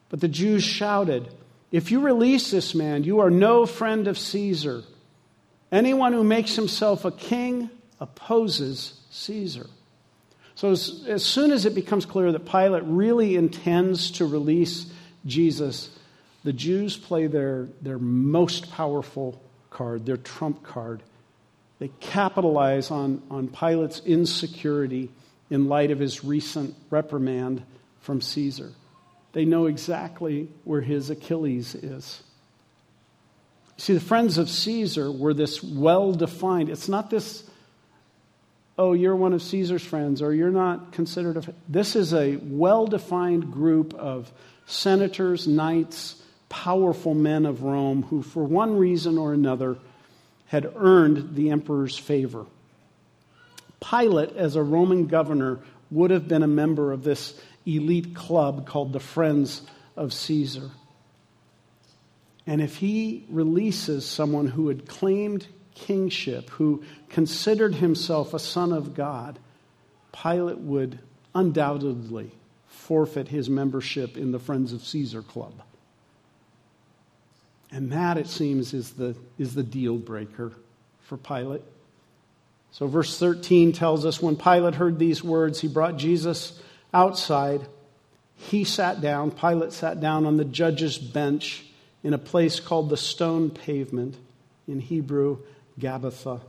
But 0.10 0.21
the 0.21 0.28
Jews 0.28 0.63
shouted, 0.63 1.30
if 1.71 1.91
you 1.91 1.99
release 1.99 2.51
this 2.51 2.73
man, 2.73 3.04
you 3.04 3.19
are 3.19 3.30
no 3.30 3.65
friend 3.65 4.08
of 4.08 4.17
Caesar. 4.17 4.84
Anyone 5.71 6.13
who 6.13 6.23
makes 6.23 6.56
himself 6.56 7.04
a 7.04 7.12
king 7.12 7.69
opposes 7.99 8.99
Caesar. 9.10 9.67
So, 10.56 10.71
as, 10.71 11.04
as, 11.08 11.25
soon 11.25 11.51
as 11.51 11.65
it 11.65 11.75
becomes 11.75 12.06
clear 12.06 12.32
that 12.32 12.45
Pilate 12.45 12.84
really 12.86 13.36
intends 13.36 14.12
to 14.12 14.25
release 14.25 14.89
Jesus, 15.25 15.89
the 16.45 16.54
Jews 16.54 16.95
play 16.95 17.28
their, 17.28 17.67
their 17.82 17.99
most 17.99 18.71
powerful 18.71 19.41
card, 19.69 20.06
their 20.06 20.15
trump 20.15 20.63
card. 20.63 21.04
They 21.79 21.89
capitalize 21.99 22.91
on, 22.91 23.21
on 23.29 23.47
Pilate's 23.49 24.01
insecurity 24.05 25.09
in 25.49 25.67
light 25.67 25.91
of 25.91 25.99
his 25.99 26.23
recent 26.23 26.75
reprimand 26.89 27.63
from 28.01 28.21
Caesar. 28.21 28.71
They 29.33 29.45
know 29.45 29.65
exactly 29.65 30.47
where 30.63 30.81
his 30.81 31.09
Achilles 31.09 31.75
is. 31.75 32.23
See, 33.77 33.93
the 33.93 33.99
friends 33.99 34.38
of 34.38 34.49
Caesar 34.49 35.11
were 35.11 35.33
this 35.33 35.61
well 35.61 36.13
defined, 36.13 36.69
it's 36.69 36.88
not 36.88 37.09
this, 37.09 37.43
oh, 38.77 38.93
you're 38.93 39.15
one 39.15 39.33
of 39.33 39.41
Caesar's 39.41 39.83
friends, 39.83 40.21
or 40.21 40.33
you're 40.33 40.49
not 40.49 40.93
considered 40.93 41.38
a. 41.38 41.53
This 41.67 41.97
is 41.97 42.13
a 42.13 42.38
well 42.38 42.88
defined 42.88 43.51
group 43.51 43.93
of 43.93 44.31
senators, 44.65 45.45
knights, 45.45 46.21
powerful 46.47 47.13
men 47.13 47.45
of 47.45 47.63
Rome 47.63 48.03
who, 48.03 48.21
for 48.21 48.45
one 48.45 48.77
reason 48.77 49.17
or 49.17 49.33
another, 49.33 49.77
had 50.45 50.71
earned 50.75 51.36
the 51.36 51.49
emperor's 51.49 51.97
favor. 51.97 52.45
Pilate, 53.79 54.36
as 54.36 54.55
a 54.55 54.63
Roman 54.63 55.08
governor, 55.08 55.60
would 55.91 56.12
have 56.12 56.27
been 56.27 56.43
a 56.43 56.47
member 56.47 56.91
of 56.91 57.03
this 57.03 57.39
elite 57.65 58.15
club 58.15 58.65
called 58.65 58.93
the 58.93 58.99
Friends 58.99 59.62
of 59.95 60.13
Caesar. 60.13 60.69
And 62.47 62.62
if 62.62 62.77
he 62.77 63.25
releases 63.29 64.05
someone 64.05 64.47
who 64.47 64.67
had 64.67 64.88
claimed 64.88 65.47
kingship, 65.73 66.49
who 66.51 66.84
considered 67.10 67.75
himself 67.75 68.34
a 68.34 68.39
son 68.39 68.71
of 68.71 68.93
God, 68.93 69.39
Pilate 70.12 70.60
would 70.60 70.99
undoubtedly 71.34 72.31
forfeit 72.67 73.27
his 73.27 73.49
membership 73.49 74.15
in 74.15 74.31
the 74.31 74.39
Friends 74.39 74.73
of 74.73 74.84
Caesar 74.86 75.21
Club. 75.21 75.53
And 77.71 77.91
that, 77.91 78.17
it 78.17 78.28
seems, 78.28 78.73
is 78.73 78.91
the, 78.91 79.15
is 79.38 79.56
the 79.56 79.63
deal 79.63 79.97
breaker 79.97 80.51
for 81.04 81.17
Pilate. 81.17 81.63
So, 82.71 82.88
verse 82.88 83.17
13 83.17 83.71
tells 83.71 84.06
us 84.06 84.21
when 84.21 84.36
Pilate 84.36 84.75
heard 84.75 84.99
these 84.99 85.23
words, 85.23 85.62
he 85.62 85.67
brought 85.67 85.97
Jesus 85.97 86.62
outside, 86.93 87.65
he 88.36 88.63
sat 88.63 89.01
down, 89.01 89.32
Pilate 89.32 89.71
sat 89.71 90.01
down 90.01 90.25
on 90.25 90.38
the 90.38 90.45
judge's 90.45 90.97
bench 90.97 91.65
in 92.04 92.13
a 92.13 92.17
place 92.17 92.60
called 92.60 92.89
the 92.89 92.97
stone 92.97 93.49
pavement, 93.49 94.15
in 94.67 94.80
Hebrew, 94.80 95.39
Gabbatha. 95.80 96.41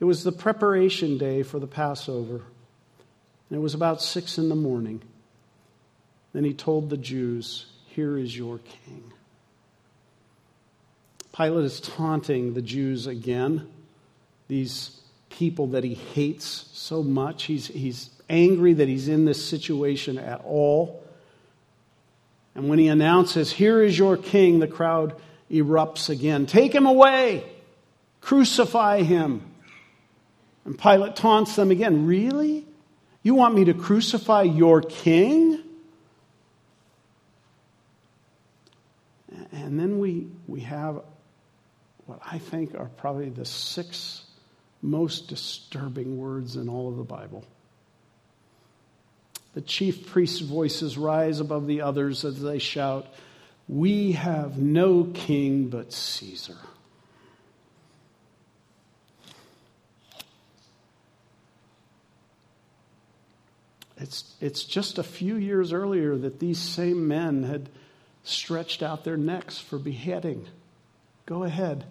It 0.00 0.04
was 0.04 0.24
the 0.24 0.32
preparation 0.32 1.18
day 1.18 1.42
for 1.42 1.58
the 1.58 1.66
Passover, 1.66 2.42
and 3.48 3.58
it 3.58 3.60
was 3.60 3.74
about 3.74 4.02
six 4.02 4.38
in 4.38 4.48
the 4.48 4.54
morning. 4.54 5.00
Then 6.32 6.44
he 6.44 6.54
told 6.54 6.90
the 6.90 6.96
Jews, 6.96 7.66
Here 7.86 8.18
is 8.18 8.36
your 8.36 8.58
king. 8.58 9.12
Pilate 11.36 11.64
is 11.64 11.80
taunting 11.80 12.54
the 12.54 12.62
Jews 12.62 13.06
again, 13.06 13.66
these 14.48 15.00
people 15.30 15.68
that 15.68 15.82
he 15.82 15.94
hates 15.94 16.68
so 16.72 17.02
much. 17.02 17.44
He's, 17.44 17.68
he's 17.68 18.10
angry 18.28 18.74
that 18.74 18.86
he's 18.88 19.08
in 19.08 19.24
this 19.24 19.42
situation 19.44 20.18
at 20.18 20.42
all. 20.44 21.02
And 22.54 22.68
when 22.68 22.78
he 22.78 22.88
announces, 22.88 23.50
Here 23.50 23.82
is 23.82 23.98
your 23.98 24.18
king, 24.18 24.58
the 24.58 24.68
crowd 24.68 25.14
erupts 25.50 26.10
again. 26.10 26.46
Take 26.46 26.74
him 26.74 26.86
away! 26.86 27.44
Crucify 28.20 29.02
him! 29.02 29.42
And 30.64 30.78
Pilate 30.78 31.16
taunts 31.16 31.56
them 31.56 31.70
again. 31.70 32.06
Really? 32.06 32.66
You 33.22 33.34
want 33.34 33.54
me 33.54 33.64
to 33.64 33.74
crucify 33.74 34.42
your 34.42 34.82
king? 34.82 35.60
And 39.50 39.78
then 39.78 39.98
we, 39.98 40.26
we 40.46 40.60
have 40.60 41.02
what 42.12 42.20
I 42.30 42.38
think 42.38 42.74
are 42.74 42.90
probably 42.98 43.30
the 43.30 43.46
six 43.46 44.24
most 44.82 45.28
disturbing 45.28 46.18
words 46.18 46.56
in 46.56 46.68
all 46.68 46.90
of 46.90 46.96
the 46.96 47.04
Bible. 47.04 47.44
The 49.54 49.62
chief 49.62 50.06
priests' 50.06 50.40
voices 50.40 50.98
rise 50.98 51.40
above 51.40 51.66
the 51.66 51.80
others 51.80 52.24
as 52.24 52.42
they 52.42 52.58
shout, 52.58 53.06
We 53.66 54.12
have 54.12 54.58
no 54.58 55.04
king 55.04 55.68
but 55.68 55.92
Caesar. 55.92 56.56
It's, 63.96 64.34
it's 64.40 64.64
just 64.64 64.98
a 64.98 65.02
few 65.02 65.36
years 65.36 65.72
earlier 65.72 66.16
that 66.16 66.40
these 66.40 66.58
same 66.58 67.08
men 67.08 67.44
had 67.44 67.70
stretched 68.24 68.82
out 68.82 69.04
their 69.04 69.16
necks 69.16 69.58
for 69.58 69.78
beheading. 69.78 70.48
Go 71.24 71.44
ahead. 71.44 71.84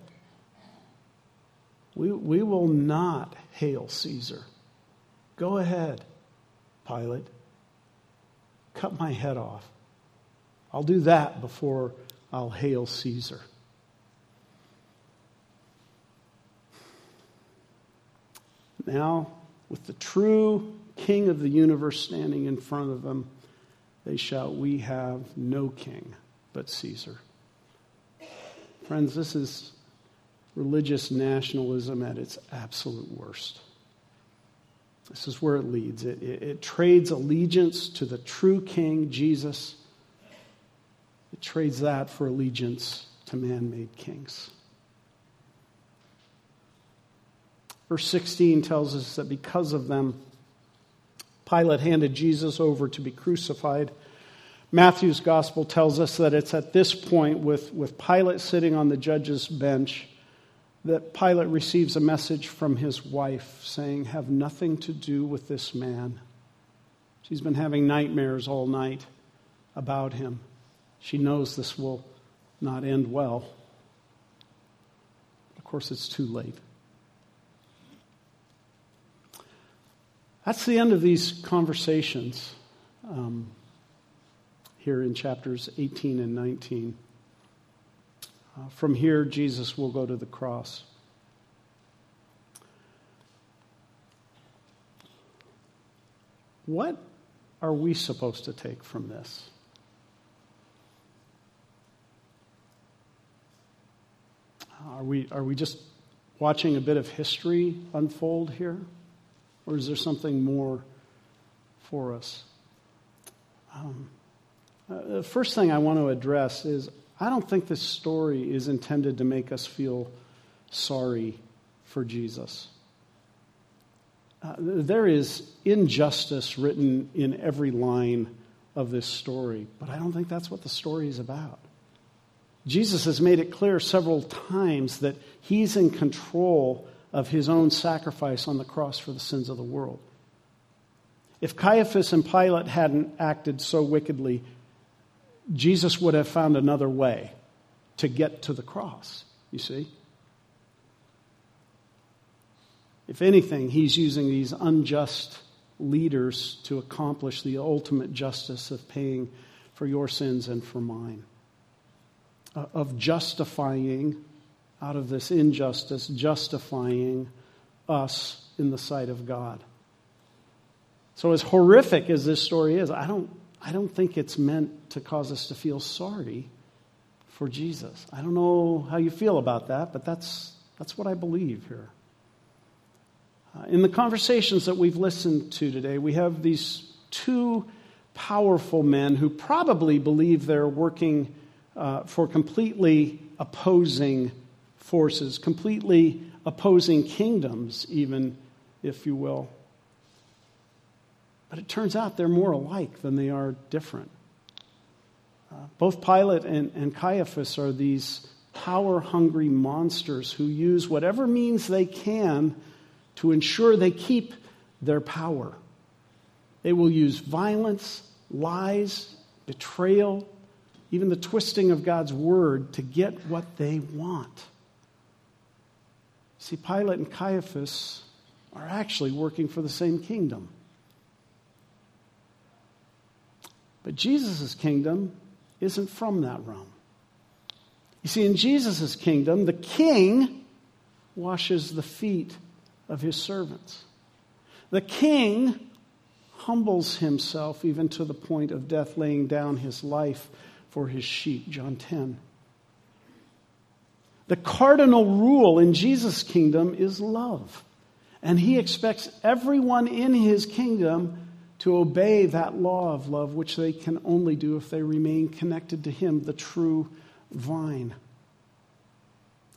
We, 1.96 2.12
we 2.12 2.42
will 2.42 2.68
not 2.68 3.36
hail 3.52 3.88
Caesar. 3.88 4.44
Go 5.36 5.58
ahead, 5.58 6.04
Pilate 6.88 7.28
cut 8.74 9.00
my 9.00 9.12
head 9.12 9.38
off. 9.38 9.70
I'll 10.74 10.84
do 10.84 11.02
that 11.02 11.42
before 11.42 11.94
I'll 12.32 12.50
hail 12.50 12.86
Caesar. 12.86 13.42
Now, 18.86 19.32
with 19.70 19.86
the 19.86 19.94
true 19.94 20.74
king 20.96 21.30
of 21.30 21.40
the 21.40 21.50
universe 21.50 22.00
standing 22.00 22.46
in 22.46 22.58
front 22.58 22.90
of 22.92 23.04
them, 23.04 23.30
they 24.06 24.18
shout, 24.18 24.56
We 24.56 24.80
have 24.80 25.38
no 25.38 25.70
king 25.70 26.16
but 26.54 26.70
Caesar. 26.70 27.20
Friends, 28.88 29.14
this 29.14 29.36
is 29.36 29.72
religious 30.56 31.12
nationalism 31.12 32.04
at 32.04 32.18
its 32.18 32.38
absolute 32.52 33.12
worst. 33.12 33.60
This 35.10 35.28
is 35.28 35.42
where 35.42 35.58
it 35.58 35.66
leads. 35.66 36.06
It, 36.06 36.22
it, 36.24 36.44
it, 36.44 36.62
trades 36.62 37.12
allegiance 37.12 37.90
to 37.90 38.06
the 38.06 38.18
true 38.18 38.62
king, 38.62 39.12
Jesus. 39.12 39.76
It 41.34 41.42
trades 41.42 41.82
that 41.82 42.10
for 42.10 42.28
allegiance 42.28 43.08
to 43.28 43.36
man 43.36 43.72
made 43.72 43.96
kings. 43.98 44.52
Verse 47.90 48.08
16 48.08 48.62
tells 48.62 48.96
us 48.96 49.18
that 49.18 49.28
because 49.28 49.74
of 49.74 49.90
them, 49.90 50.22
Pilate 51.46 51.82
handed 51.82 52.14
Jesus 52.14 52.62
over 52.62 52.88
to 52.88 53.02
be 53.02 53.12
crucified. 53.12 53.92
Matthew's 54.72 55.20
gospel 55.20 55.66
tells 55.66 56.00
us 56.00 56.16
that 56.16 56.34
it's 56.34 56.54
at 56.54 56.72
this 56.72 56.96
point, 56.96 57.40
with, 57.40 57.74
with 57.74 57.98
Pilate 57.98 58.40
sitting 58.40 58.74
on 58.74 58.88
the 58.88 58.96
judge's 58.96 59.50
bench, 59.50 60.08
that 60.86 61.14
Pilate 61.14 61.48
receives 61.48 61.96
a 61.96 62.00
message 62.00 62.48
from 62.48 62.76
his 62.76 63.06
wife 63.06 63.62
saying, 63.64 64.06
Have 64.06 64.30
nothing 64.30 64.78
to 64.80 64.94
do 64.94 65.24
with 65.26 65.48
this 65.48 65.76
man. 65.76 66.20
She's 67.22 67.42
been 67.42 67.54
having 67.54 67.86
nightmares 67.88 68.48
all 68.48 68.68
night 68.68 69.06
about 69.76 70.14
him. 70.14 70.40
She 71.00 71.18
knows 71.18 71.56
this 71.56 71.78
will 71.78 72.04
not 72.60 72.84
end 72.84 73.12
well. 73.12 73.46
Of 75.58 75.64
course, 75.64 75.92
it's 75.92 76.10
too 76.10 76.26
late. 76.26 76.56
That's 80.46 80.66
the 80.66 80.80
end 80.80 80.92
of 80.92 81.02
these 81.02 81.34
conversations 81.44 82.54
um, 83.08 83.52
here 84.80 85.04
in 85.04 85.14
chapters 85.14 85.70
18 85.78 86.20
and 86.20 86.34
19. 86.34 86.98
Uh, 88.62 88.70
from 88.70 88.94
here, 88.94 89.26
Jesus 89.26 89.78
will 89.78 89.92
go 89.92 90.06
to 90.06 90.16
the 90.16 90.26
cross. 90.26 90.84
What 96.66 96.98
are 97.62 97.74
we 97.74 97.94
supposed 97.94 98.46
to 98.46 98.54
take 98.54 98.84
from 98.84 99.08
this? 99.08 99.50
Are 104.90 105.04
we, 105.04 105.28
are 105.32 105.44
we 105.44 105.56
just 105.56 105.78
watching 106.40 106.76
a 106.76 106.82
bit 106.82 106.98
of 106.98 107.08
history 107.08 107.76
unfold 107.94 108.52
here? 108.52 108.78
Or 109.66 109.76
is 109.76 109.88
there 109.88 109.96
something 109.96 110.44
more 110.44 110.84
for 111.84 112.14
us? 112.14 112.44
Um, 113.74 114.10
uh, 114.90 115.02
the 115.08 115.24
first 115.24 115.56
thing 115.56 115.72
I 115.72 115.78
want 115.78 116.00
to 116.00 116.10
address 116.10 116.66
is 116.66 116.90
I 117.22 117.30
don't 117.30 117.48
think 117.48 117.68
this 117.68 117.82
story 117.82 118.52
is 118.52 118.68
intended 118.68 119.20
to 119.20 119.24
make 119.24 119.52
us 119.52 119.68
feel 119.68 120.10
sorry 120.72 121.38
for 121.86 122.04
Jesus. 122.04 122.68
Uh, 124.42 124.56
there 124.58 125.06
is 125.06 125.44
injustice 125.64 126.58
written 126.58 127.12
in 127.14 127.40
every 127.40 127.70
line 127.70 128.36
of 128.76 128.90
this 128.90 129.06
story, 129.06 129.68
but 129.80 129.88
I 129.88 129.98
don't 129.98 130.12
think 130.12 130.30
that's 130.30 130.50
what 130.50 130.64
the 130.64 130.70
story 130.70 131.10
is 131.10 131.20
about. 131.20 131.60
Jesus 132.66 133.06
has 133.06 133.22
made 133.22 133.38
it 133.38 133.52
clear 133.52 133.80
several 133.80 134.24
times 134.24 135.00
that 135.00 135.16
he's 135.42 135.78
in 135.78 135.92
control 135.92 136.88
of 137.14 137.28
his 137.28 137.50
own 137.50 137.70
sacrifice 137.70 138.48
on 138.48 138.58
the 138.58 138.66
cross 138.66 138.98
for 138.98 139.12
the 139.12 139.20
sins 139.20 139.48
of 139.48 139.58
the 139.58 139.64
world. 139.64 140.00
If 141.40 141.56
Caiaphas 141.56 142.14
and 142.14 142.26
Pilate 142.26 142.68
hadn't 142.68 143.14
acted 143.20 143.62
so 143.62 143.84
wickedly, 143.84 144.44
Jesus 145.54 146.00
would 146.00 146.14
have 146.14 146.28
found 146.28 146.56
another 146.56 146.88
way 146.88 147.32
to 147.98 148.08
get 148.08 148.44
to 148.44 148.54
the 148.54 148.62
cross, 148.62 149.26
you 149.52 149.60
see? 149.60 149.88
If 153.08 153.22
anything, 153.22 153.70
he's 153.70 153.98
using 153.98 154.28
these 154.30 154.54
unjust 154.54 155.40
leaders 155.80 156.60
to 156.64 156.78
accomplish 156.78 157.42
the 157.42 157.58
ultimate 157.58 158.14
justice 158.14 158.72
of 158.72 158.88
paying 158.88 159.30
for 159.74 159.86
your 159.86 160.08
sins 160.08 160.48
and 160.48 160.64
for 160.64 160.80
mine, 160.80 161.24
uh, 162.56 162.68
of 162.74 162.98
justifying 162.98 164.24
out 164.82 164.96
of 164.96 165.10
this 165.10 165.32
injustice, 165.32 166.08
justifying 166.08 167.30
us 167.90 168.42
in 168.58 168.72
the 168.72 168.78
sight 168.78 169.10
of 169.10 169.26
God. 169.26 169.64
So, 171.16 171.34
as 171.34 171.42
horrific 171.42 172.10
as 172.10 172.26
this 172.26 172.42
story 172.42 172.76
is, 172.76 172.90
I 172.90 173.06
don't, 173.08 173.30
I 173.64 173.72
don't 173.72 173.90
think 173.94 174.18
it's 174.18 174.38
meant 174.38 174.92
to 174.92 175.02
cause 175.02 175.32
us 175.32 175.48
to 175.48 175.56
feel 175.56 175.80
sorry 175.80 176.50
for 177.30 177.48
Jesus. 177.48 178.06
I 178.12 178.22
don't 178.22 178.34
know 178.34 178.88
how 178.90 178.98
you 178.98 179.12
feel 179.12 179.38
about 179.38 179.68
that, 179.68 179.94
but 179.94 180.04
that's, 180.06 180.54
that's 180.80 180.98
what 180.98 181.08
I 181.08 181.14
believe 181.14 181.66
here. 181.68 181.90
Uh, 183.56 183.66
in 183.68 183.82
the 183.82 183.90
conversations 183.90 184.66
that 184.66 184.78
we've 184.78 184.96
listened 184.96 185.52
to 185.54 185.72
today, 185.72 185.98
we 185.98 186.14
have 186.14 186.42
these 186.42 186.92
two 187.12 187.66
powerful 188.14 188.84
men 188.84 189.16
who 189.16 189.30
probably 189.30 190.00
believe 190.00 190.46
they're 190.46 190.68
working 190.68 191.34
uh, 191.76 192.04
for 192.04 192.28
completely 192.28 193.20
opposing 193.40 194.32
forces, 194.78 195.38
completely 195.38 196.22
opposing 196.46 197.04
kingdoms, 197.04 197.86
even, 197.90 198.38
if 198.84 199.06
you 199.06 199.16
will. 199.16 199.50
But 201.52 201.60
it 201.60 201.68
turns 201.68 201.98
out 201.98 202.16
they're 202.16 202.30
more 202.30 202.54
alike 202.54 203.02
than 203.02 203.18
they 203.18 203.30
are 203.30 203.56
different. 203.70 204.10
Uh, 205.52 205.56
both 205.78 206.02
Pilate 206.02 206.46
and, 206.46 206.72
and 206.76 206.96
Caiaphas 206.96 207.60
are 207.60 207.74
these 207.74 208.26
power 208.54 209.02
hungry 209.02 209.50
monsters 209.50 210.32
who 210.32 210.46
use 210.46 210.88
whatever 210.88 211.28
means 211.28 211.68
they 211.68 211.86
can 211.86 212.56
to 213.16 213.34
ensure 213.34 213.76
they 213.76 213.92
keep 213.92 214.34
their 214.82 215.02
power. 215.02 215.54
They 216.64 216.72
will 216.72 216.90
use 216.90 217.20
violence, 217.20 218.02
lies, 218.30 219.14
betrayal, 219.46 220.26
even 220.90 221.10
the 221.10 221.18
twisting 221.18 221.72
of 221.72 221.84
God's 221.84 222.14
word 222.14 222.72
to 222.74 222.82
get 222.82 223.26
what 223.28 223.58
they 223.58 223.80
want. 223.80 224.46
See, 226.40 226.56
Pilate 226.56 227.00
and 227.00 227.12
Caiaphas 227.12 228.04
are 228.54 228.66
actually 228.70 229.12
working 229.12 229.50
for 229.50 229.62
the 229.62 229.70
same 229.70 230.00
kingdom. 230.00 230.48
But 233.84 233.96
Jesus' 233.96 234.56
kingdom 234.56 235.14
isn't 235.60 235.90
from 235.90 236.22
that 236.22 236.40
realm. 236.46 236.72
You 238.04 238.10
see, 238.10 238.26
in 238.26 238.36
Jesus' 238.36 238.96
kingdom, 238.96 239.46
the 239.46 239.54
king 239.54 240.44
washes 241.16 241.74
the 241.74 241.84
feet 241.84 242.36
of 242.90 243.02
his 243.02 243.16
servants. 243.16 243.84
The 244.72 244.82
king 244.82 245.68
humbles 246.34 246.98
himself 246.98 247.64
even 247.64 247.90
to 247.90 248.04
the 248.04 248.14
point 248.14 248.52
of 248.52 248.68
death, 248.68 248.98
laying 248.98 249.28
down 249.28 249.58
his 249.58 249.84
life 249.84 250.28
for 250.70 250.88
his 250.88 251.04
sheep. 251.04 251.50
John 251.50 251.76
10. 251.76 252.18
The 254.28 254.38
cardinal 254.38 255.06
rule 255.06 255.60
in 255.60 255.74
Jesus' 255.74 256.24
kingdom 256.24 256.74
is 256.74 257.00
love. 257.00 257.64
And 258.24 258.40
he 258.40 258.58
expects 258.58 259.10
everyone 259.24 259.88
in 259.88 260.14
his 260.14 260.46
kingdom 260.46 261.18
to 261.62 261.78
obey 261.78 262.26
that 262.26 262.56
law 262.56 262.92
of 262.92 263.08
love, 263.08 263.36
which 263.36 263.56
they 263.56 263.72
can 263.72 264.02
only 264.04 264.36
do 264.36 264.58
if 264.58 264.72
they 264.72 264.82
remain 264.82 265.30
connected 265.30 265.84
to 265.84 265.92
him, 265.92 266.24
the 266.24 266.34
true 266.34 266.90
vine. 267.30 267.94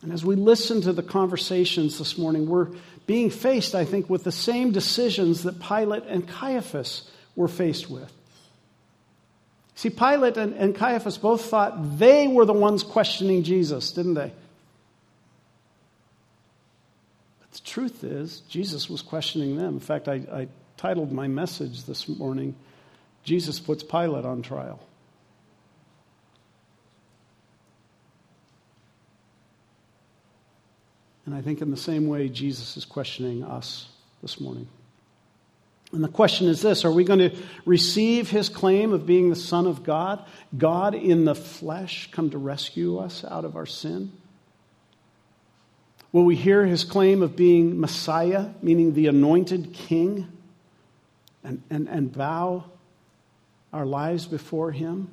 And 0.03 0.13
as 0.13 0.23
we 0.23 0.37
listen 0.37 0.83
to 0.83 0.93
the 0.93 1.03
conversations 1.03 1.99
this 1.99 2.19
morning, 2.19 2.47
we're 2.47 2.69
being 3.07 3.31
faced, 3.31 3.75
I 3.75 3.87
think, 3.87 4.11
with 4.11 4.23
the 4.23 4.33
same 4.33 4.71
decisions 4.71 5.45
that 5.45 5.61
Pilate 5.61 6.05
and 6.05 6.29
Caiaphas 6.29 7.11
were 7.37 7.49
faced 7.49 7.89
with. 7.89 8.13
See, 9.75 9.89
Pilate 9.89 10.37
and, 10.37 10.53
and 10.53 10.75
Caiaphas 10.75 11.17
both 11.17 11.47
thought 11.47 11.99
they 11.99 12.29
were 12.29 12.45
the 12.45 12.53
ones 12.53 12.83
questioning 12.83 13.45
Jesus, 13.45 13.93
didn't 13.93 14.15
they? 14.15 14.31
But 17.41 17.51
the 17.53 17.61
truth 17.61 18.05
is, 18.05 18.41
Jesus 18.41 18.91
was 18.91 19.01
questioning 19.01 19.57
them. 19.57 19.73
In 19.73 19.81
fact, 19.81 20.07
I, 20.07 20.21
I 20.31 20.49
titled 20.77 21.13
my 21.13 21.29
message 21.29 21.85
this 21.85 22.09
morning, 22.09 22.55
Jesus 23.23 23.61
Puts 23.61 23.83
Pilate 23.83 24.25
on 24.25 24.43
Trial. 24.43 24.81
And 31.27 31.35
I 31.35 31.41
think 31.41 31.63
in 31.63 31.71
the 31.71 31.77
same 31.77 32.07
way, 32.07 32.29
Jesus 32.29 32.77
is 32.77 32.85
questioning 32.85 33.45
us 33.45 33.87
this 34.21 34.41
morning. 34.41 34.69
And 35.93 36.03
the 36.03 36.09
question 36.09 36.49
is 36.49 36.61
this 36.61 36.85
Are 36.85 36.93
we 36.93 37.05
going 37.05 37.21
to 37.21 37.37
receive 37.65 38.29
his 38.29 38.49
claim 38.49 38.93
of 38.93 39.07
being 39.07 39.31
the 39.31 39.37
Son 39.37 39.67
of 39.67 39.85
God, 39.85 40.25
God 40.57 40.95
in 40.95 41.25
the 41.25 41.35
flesh, 41.35 42.11
come 42.11 42.31
to 42.31 42.39
rescue 42.39 42.99
us 42.99 43.25
out 43.25 43.45
of 43.45 43.57
our 43.57 43.67
sin? 43.67 44.13
Will 46.13 46.25
we 46.25 46.37
hear 46.37 46.65
his 46.65 46.85
claim 46.85 47.23
of 47.23 47.35
being 47.35 47.81
Messiah, 47.81 48.51
meaning 48.63 48.95
the 48.95 49.09
anointed 49.09 49.73
king, 49.73 50.29
and, 51.45 51.63
and, 51.71 51.89
and 51.89 52.13
bow 52.13 52.65
our 53.73 53.87
lives 53.87 54.27
before 54.27 54.73
him? 54.73 55.09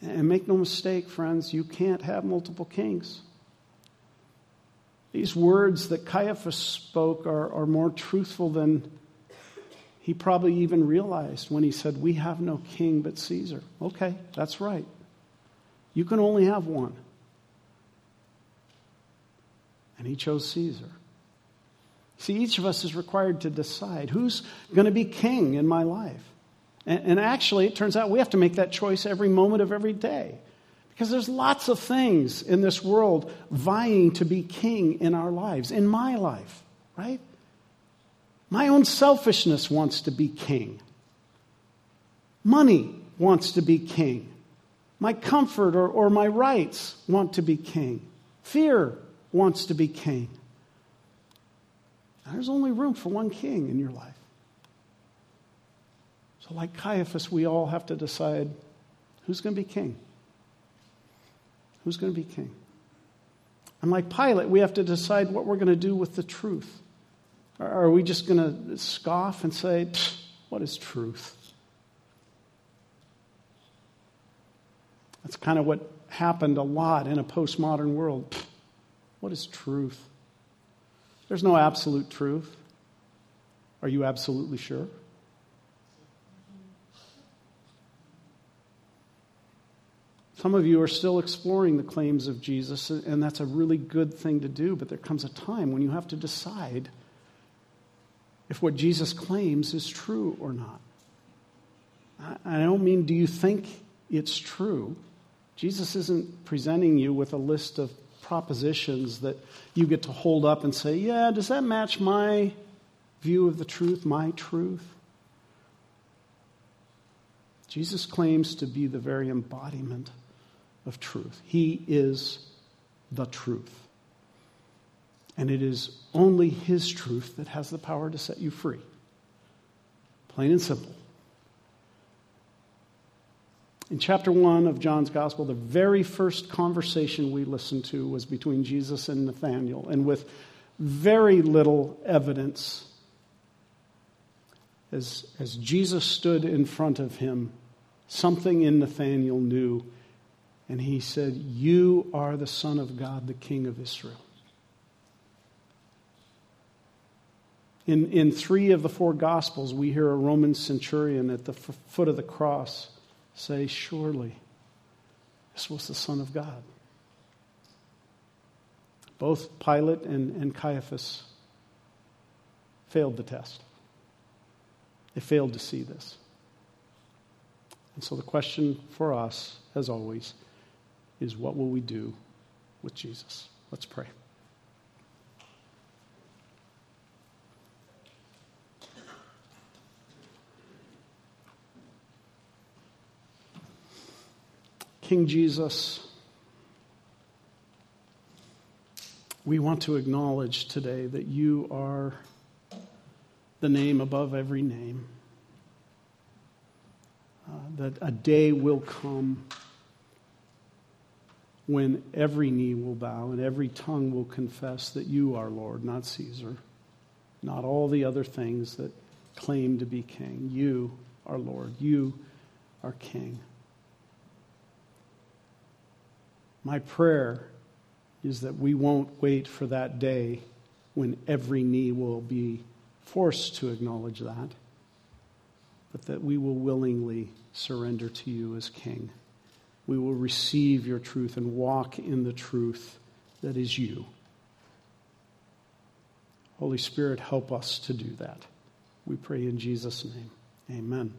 And 0.00 0.28
make 0.28 0.48
no 0.48 0.56
mistake, 0.56 1.08
friends, 1.08 1.52
you 1.52 1.62
can't 1.62 2.02
have 2.02 2.24
multiple 2.24 2.64
kings. 2.64 3.20
These 5.12 5.36
words 5.36 5.90
that 5.90 6.06
Caiaphas 6.06 6.56
spoke 6.56 7.26
are, 7.26 7.52
are 7.52 7.66
more 7.66 7.90
truthful 7.90 8.50
than 8.50 8.90
he 10.00 10.14
probably 10.14 10.54
even 10.56 10.86
realized 10.86 11.50
when 11.50 11.62
he 11.62 11.70
said, 11.70 12.02
We 12.02 12.14
have 12.14 12.40
no 12.40 12.60
king 12.70 13.02
but 13.02 13.18
Caesar. 13.18 13.62
Okay, 13.80 14.16
that's 14.34 14.60
right. 14.60 14.86
You 15.94 16.04
can 16.04 16.18
only 16.18 16.46
have 16.46 16.66
one. 16.66 16.94
And 19.98 20.06
he 20.06 20.16
chose 20.16 20.50
Caesar. 20.50 20.90
See, 22.22 22.34
each 22.34 22.58
of 22.58 22.66
us 22.66 22.84
is 22.84 22.94
required 22.94 23.40
to 23.40 23.50
decide 23.50 24.08
who's 24.08 24.42
going 24.72 24.84
to 24.84 24.92
be 24.92 25.04
king 25.04 25.54
in 25.54 25.66
my 25.66 25.82
life. 25.82 26.22
And, 26.86 27.00
and, 27.04 27.20
actually, 27.20 27.66
it 27.66 27.74
turns 27.74 27.96
out 27.96 28.10
we 28.10 28.20
have 28.20 28.30
to 28.30 28.36
make 28.36 28.54
that 28.54 28.70
choice 28.70 29.06
every 29.06 29.28
moment 29.28 29.60
of 29.60 29.72
every 29.72 29.92
day. 29.92 30.38
Because 30.90 31.10
there's 31.10 31.28
lots 31.28 31.68
of 31.68 31.80
things 31.80 32.40
in 32.40 32.60
this 32.60 32.80
world 32.80 33.32
vying 33.50 34.12
to 34.12 34.24
be 34.24 34.44
king 34.44 35.00
in 35.00 35.14
our 35.14 35.32
lives, 35.32 35.72
in 35.72 35.84
my 35.84 36.14
life, 36.14 36.62
right? 36.96 37.18
My 38.50 38.68
own 38.68 38.84
selfishness 38.84 39.68
wants 39.68 40.02
to 40.02 40.12
be 40.12 40.28
king. 40.28 40.80
Money 42.44 42.94
wants 43.18 43.50
to 43.52 43.62
be 43.62 43.80
king. 43.80 44.32
My 45.00 45.12
comfort 45.12 45.74
or, 45.74 45.88
or 45.88 46.08
my 46.08 46.28
rights 46.28 46.94
want 47.08 47.32
to 47.32 47.42
be 47.42 47.56
king. 47.56 48.06
Fear 48.44 48.96
wants 49.32 49.64
to 49.64 49.74
be 49.74 49.88
king. 49.88 50.28
There's 52.30 52.48
only 52.48 52.70
room 52.70 52.94
for 52.94 53.08
one 53.08 53.30
king 53.30 53.68
in 53.68 53.78
your 53.78 53.90
life. 53.90 54.16
So, 56.40 56.54
like 56.54 56.76
Caiaphas, 56.76 57.30
we 57.30 57.46
all 57.46 57.66
have 57.66 57.86
to 57.86 57.96
decide 57.96 58.50
who's 59.26 59.40
going 59.40 59.54
to 59.54 59.60
be 59.60 59.68
king. 59.68 59.96
Who's 61.84 61.96
going 61.96 62.12
to 62.14 62.16
be 62.20 62.24
king? 62.24 62.50
And 63.80 63.90
like 63.90 64.08
Pilate, 64.08 64.48
we 64.48 64.60
have 64.60 64.74
to 64.74 64.84
decide 64.84 65.30
what 65.30 65.44
we're 65.44 65.56
going 65.56 65.66
to 65.66 65.76
do 65.76 65.94
with 65.94 66.14
the 66.14 66.22
truth. 66.22 66.80
Are 67.58 67.90
we 67.90 68.02
just 68.02 68.26
going 68.26 68.38
to 68.38 68.78
scoff 68.78 69.44
and 69.44 69.52
say, 69.52 69.88
what 70.48 70.62
is 70.62 70.76
truth? 70.76 71.36
That's 75.22 75.36
kind 75.36 75.58
of 75.58 75.66
what 75.66 75.90
happened 76.08 76.58
a 76.58 76.62
lot 76.62 77.06
in 77.06 77.18
a 77.18 77.24
postmodern 77.24 77.94
world. 77.94 78.34
What 79.20 79.32
is 79.32 79.46
truth? 79.46 79.98
There's 81.32 81.42
no 81.42 81.56
absolute 81.56 82.10
truth. 82.10 82.54
Are 83.80 83.88
you 83.88 84.04
absolutely 84.04 84.58
sure? 84.58 84.86
Some 90.36 90.54
of 90.54 90.66
you 90.66 90.82
are 90.82 90.86
still 90.86 91.18
exploring 91.18 91.78
the 91.78 91.82
claims 91.84 92.26
of 92.26 92.42
Jesus, 92.42 92.90
and 92.90 93.22
that's 93.22 93.40
a 93.40 93.46
really 93.46 93.78
good 93.78 94.12
thing 94.12 94.40
to 94.40 94.48
do, 94.48 94.76
but 94.76 94.90
there 94.90 94.98
comes 94.98 95.24
a 95.24 95.30
time 95.30 95.72
when 95.72 95.80
you 95.80 95.92
have 95.92 96.06
to 96.08 96.16
decide 96.16 96.90
if 98.50 98.60
what 98.60 98.76
Jesus 98.76 99.14
claims 99.14 99.72
is 99.72 99.88
true 99.88 100.36
or 100.38 100.52
not. 100.52 100.82
I 102.44 102.58
don't 102.58 102.84
mean, 102.84 103.06
do 103.06 103.14
you 103.14 103.26
think 103.26 103.68
it's 104.10 104.36
true? 104.36 104.96
Jesus 105.56 105.96
isn't 105.96 106.44
presenting 106.44 106.98
you 106.98 107.14
with 107.14 107.32
a 107.32 107.38
list 107.38 107.78
of 107.78 107.90
propositions 108.22 109.20
that 109.20 109.36
you 109.74 109.86
get 109.86 110.02
to 110.04 110.12
hold 110.12 110.44
up 110.44 110.64
and 110.64 110.74
say, 110.74 110.96
yeah, 110.96 111.30
does 111.32 111.48
that 111.48 111.62
match 111.62 112.00
my 112.00 112.52
view 113.20 113.48
of 113.48 113.58
the 113.58 113.64
truth, 113.64 114.04
my 114.04 114.30
truth? 114.32 114.84
Jesus 117.68 118.06
claims 118.06 118.54
to 118.56 118.66
be 118.66 118.86
the 118.86 118.98
very 118.98 119.28
embodiment 119.28 120.10
of 120.86 121.00
truth. 121.00 121.40
He 121.44 121.82
is 121.88 122.38
the 123.10 123.26
truth. 123.26 123.72
And 125.36 125.50
it 125.50 125.62
is 125.62 125.96
only 126.12 126.50
His 126.50 126.90
truth 126.90 127.36
that 127.36 127.48
has 127.48 127.70
the 127.70 127.78
power 127.78 128.10
to 128.10 128.18
set 128.18 128.38
you 128.38 128.50
free. 128.50 128.80
Plain 130.28 130.52
and 130.52 130.60
simple. 130.60 130.94
In 133.92 133.98
chapter 133.98 134.32
1 134.32 134.68
of 134.68 134.80
John's 134.80 135.10
Gospel, 135.10 135.44
the 135.44 135.52
very 135.52 136.02
first 136.02 136.48
conversation 136.48 137.30
we 137.30 137.44
listened 137.44 137.84
to 137.86 138.08
was 138.08 138.24
between 138.24 138.64
Jesus 138.64 139.10
and 139.10 139.26
Nathanael, 139.26 139.86
and 139.90 140.06
with 140.06 140.26
very 140.78 141.42
little 141.42 142.00
evidence. 142.06 142.86
As, 144.92 145.26
as 145.38 145.56
Jesus 145.56 146.06
stood 146.06 146.46
in 146.46 146.64
front 146.64 147.00
of 147.00 147.16
him, 147.16 147.52
something 148.08 148.62
in 148.62 148.78
Nathanael 148.78 149.38
knew 149.38 149.84
and 150.70 150.80
he 150.80 150.98
said, 150.98 151.34
You 151.34 152.08
are 152.14 152.38
the 152.38 152.46
Son 152.46 152.78
of 152.78 152.96
God, 152.96 153.26
the 153.26 153.34
King 153.34 153.66
of 153.66 153.78
Israel. 153.78 154.24
In, 157.86 158.10
in 158.10 158.32
three 158.32 158.70
of 158.70 158.80
the 158.80 158.88
four 158.88 159.12
Gospels, 159.12 159.74
we 159.74 159.92
hear 159.92 160.10
a 160.10 160.16
Roman 160.16 160.54
centurion 160.54 161.28
at 161.28 161.44
the 161.44 161.52
f- 161.52 161.76
foot 161.88 162.08
of 162.08 162.16
the 162.16 162.22
cross 162.22 162.88
say, 163.34 163.66
Surely 163.66 164.34
this 165.54 165.68
was 165.68 165.88
the 165.88 165.94
Son 165.94 166.20
of 166.20 166.32
God. 166.32 166.62
Both 169.18 169.58
Pilate 169.58 170.02
and, 170.02 170.34
and 170.42 170.54
Caiaphas 170.54 171.22
failed 172.88 173.16
the 173.16 173.22
test. 173.22 173.62
They 175.14 175.20
failed 175.20 175.52
to 175.52 175.58
see 175.58 175.82
this. 175.82 176.16
And 177.94 178.02
so 178.02 178.16
the 178.16 178.22
question 178.22 178.80
for 178.90 179.12
us, 179.12 179.58
as 179.74 179.88
always, 179.88 180.34
is 181.20 181.36
what 181.36 181.56
will 181.56 181.68
we 181.68 181.80
do 181.80 182.14
with 182.82 182.94
Jesus? 182.94 183.48
Let's 183.70 183.84
pray. 183.84 184.06
King 195.12 195.26
Jesus, 195.26 196.00
we 199.44 199.58
want 199.58 199.82
to 199.82 199.96
acknowledge 199.96 200.68
today 200.68 201.04
that 201.04 201.26
you 201.26 201.68
are 201.70 202.14
the 203.60 203.68
name 203.68 204.00
above 204.00 204.34
every 204.34 204.62
name. 204.62 205.06
Uh, 207.46 207.58
that 207.76 207.98
a 208.00 208.10
day 208.10 208.52
will 208.52 208.80
come 208.80 209.44
when 211.66 212.02
every 212.14 212.50
knee 212.50 212.72
will 212.72 212.94
bow 212.94 213.32
and 213.32 213.40
every 213.42 213.68
tongue 213.68 214.14
will 214.14 214.24
confess 214.24 214.88
that 214.88 215.04
you 215.08 215.34
are 215.34 215.50
Lord, 215.50 215.84
not 215.84 216.06
Caesar, 216.06 216.56
not 217.42 217.66
all 217.66 217.86
the 217.86 218.06
other 218.06 218.24
things 218.24 218.76
that 218.76 218.90
claim 219.36 219.78
to 219.80 219.84
be 219.84 220.00
king. 220.00 220.48
You 220.50 220.96
are 221.26 221.36
Lord. 221.36 221.74
You 221.80 222.18
are 222.82 222.92
King. 222.92 223.40
My 226.64 226.78
prayer 226.78 227.44
is 228.22 228.42
that 228.42 228.58
we 228.58 228.74
won't 228.74 229.20
wait 229.20 229.48
for 229.48 229.66
that 229.66 229.98
day 229.98 230.40
when 230.94 231.16
every 231.26 231.62
knee 231.62 231.92
will 231.92 232.20
be 232.20 232.62
forced 233.04 233.56
to 233.56 233.70
acknowledge 233.70 234.20
that, 234.20 234.50
but 235.90 236.02
that 236.06 236.22
we 236.22 236.38
will 236.38 236.54
willingly 236.54 237.30
surrender 237.52 238.08
to 238.08 238.30
you 238.30 238.56
as 238.56 238.68
King 238.68 239.10
we 239.86 239.98
will 239.98 240.14
receive 240.14 240.86
your 240.86 240.98
truth 240.98 241.36
and 241.36 241.54
walk 241.54 241.98
in 241.98 242.24
the 242.24 242.32
truth 242.32 242.98
that 243.42 243.56
is 243.56 243.76
you. 243.76 244.06
Holy 246.58 246.78
Spirit, 246.78 247.18
help 247.18 247.50
us 247.50 247.78
to 247.80 247.92
do 247.92 248.10
that. 248.18 248.38
We 249.04 249.16
pray 249.16 249.42
in 249.42 249.58
Jesus' 249.58 250.04
name. 250.04 250.30
Amen. 250.70 251.12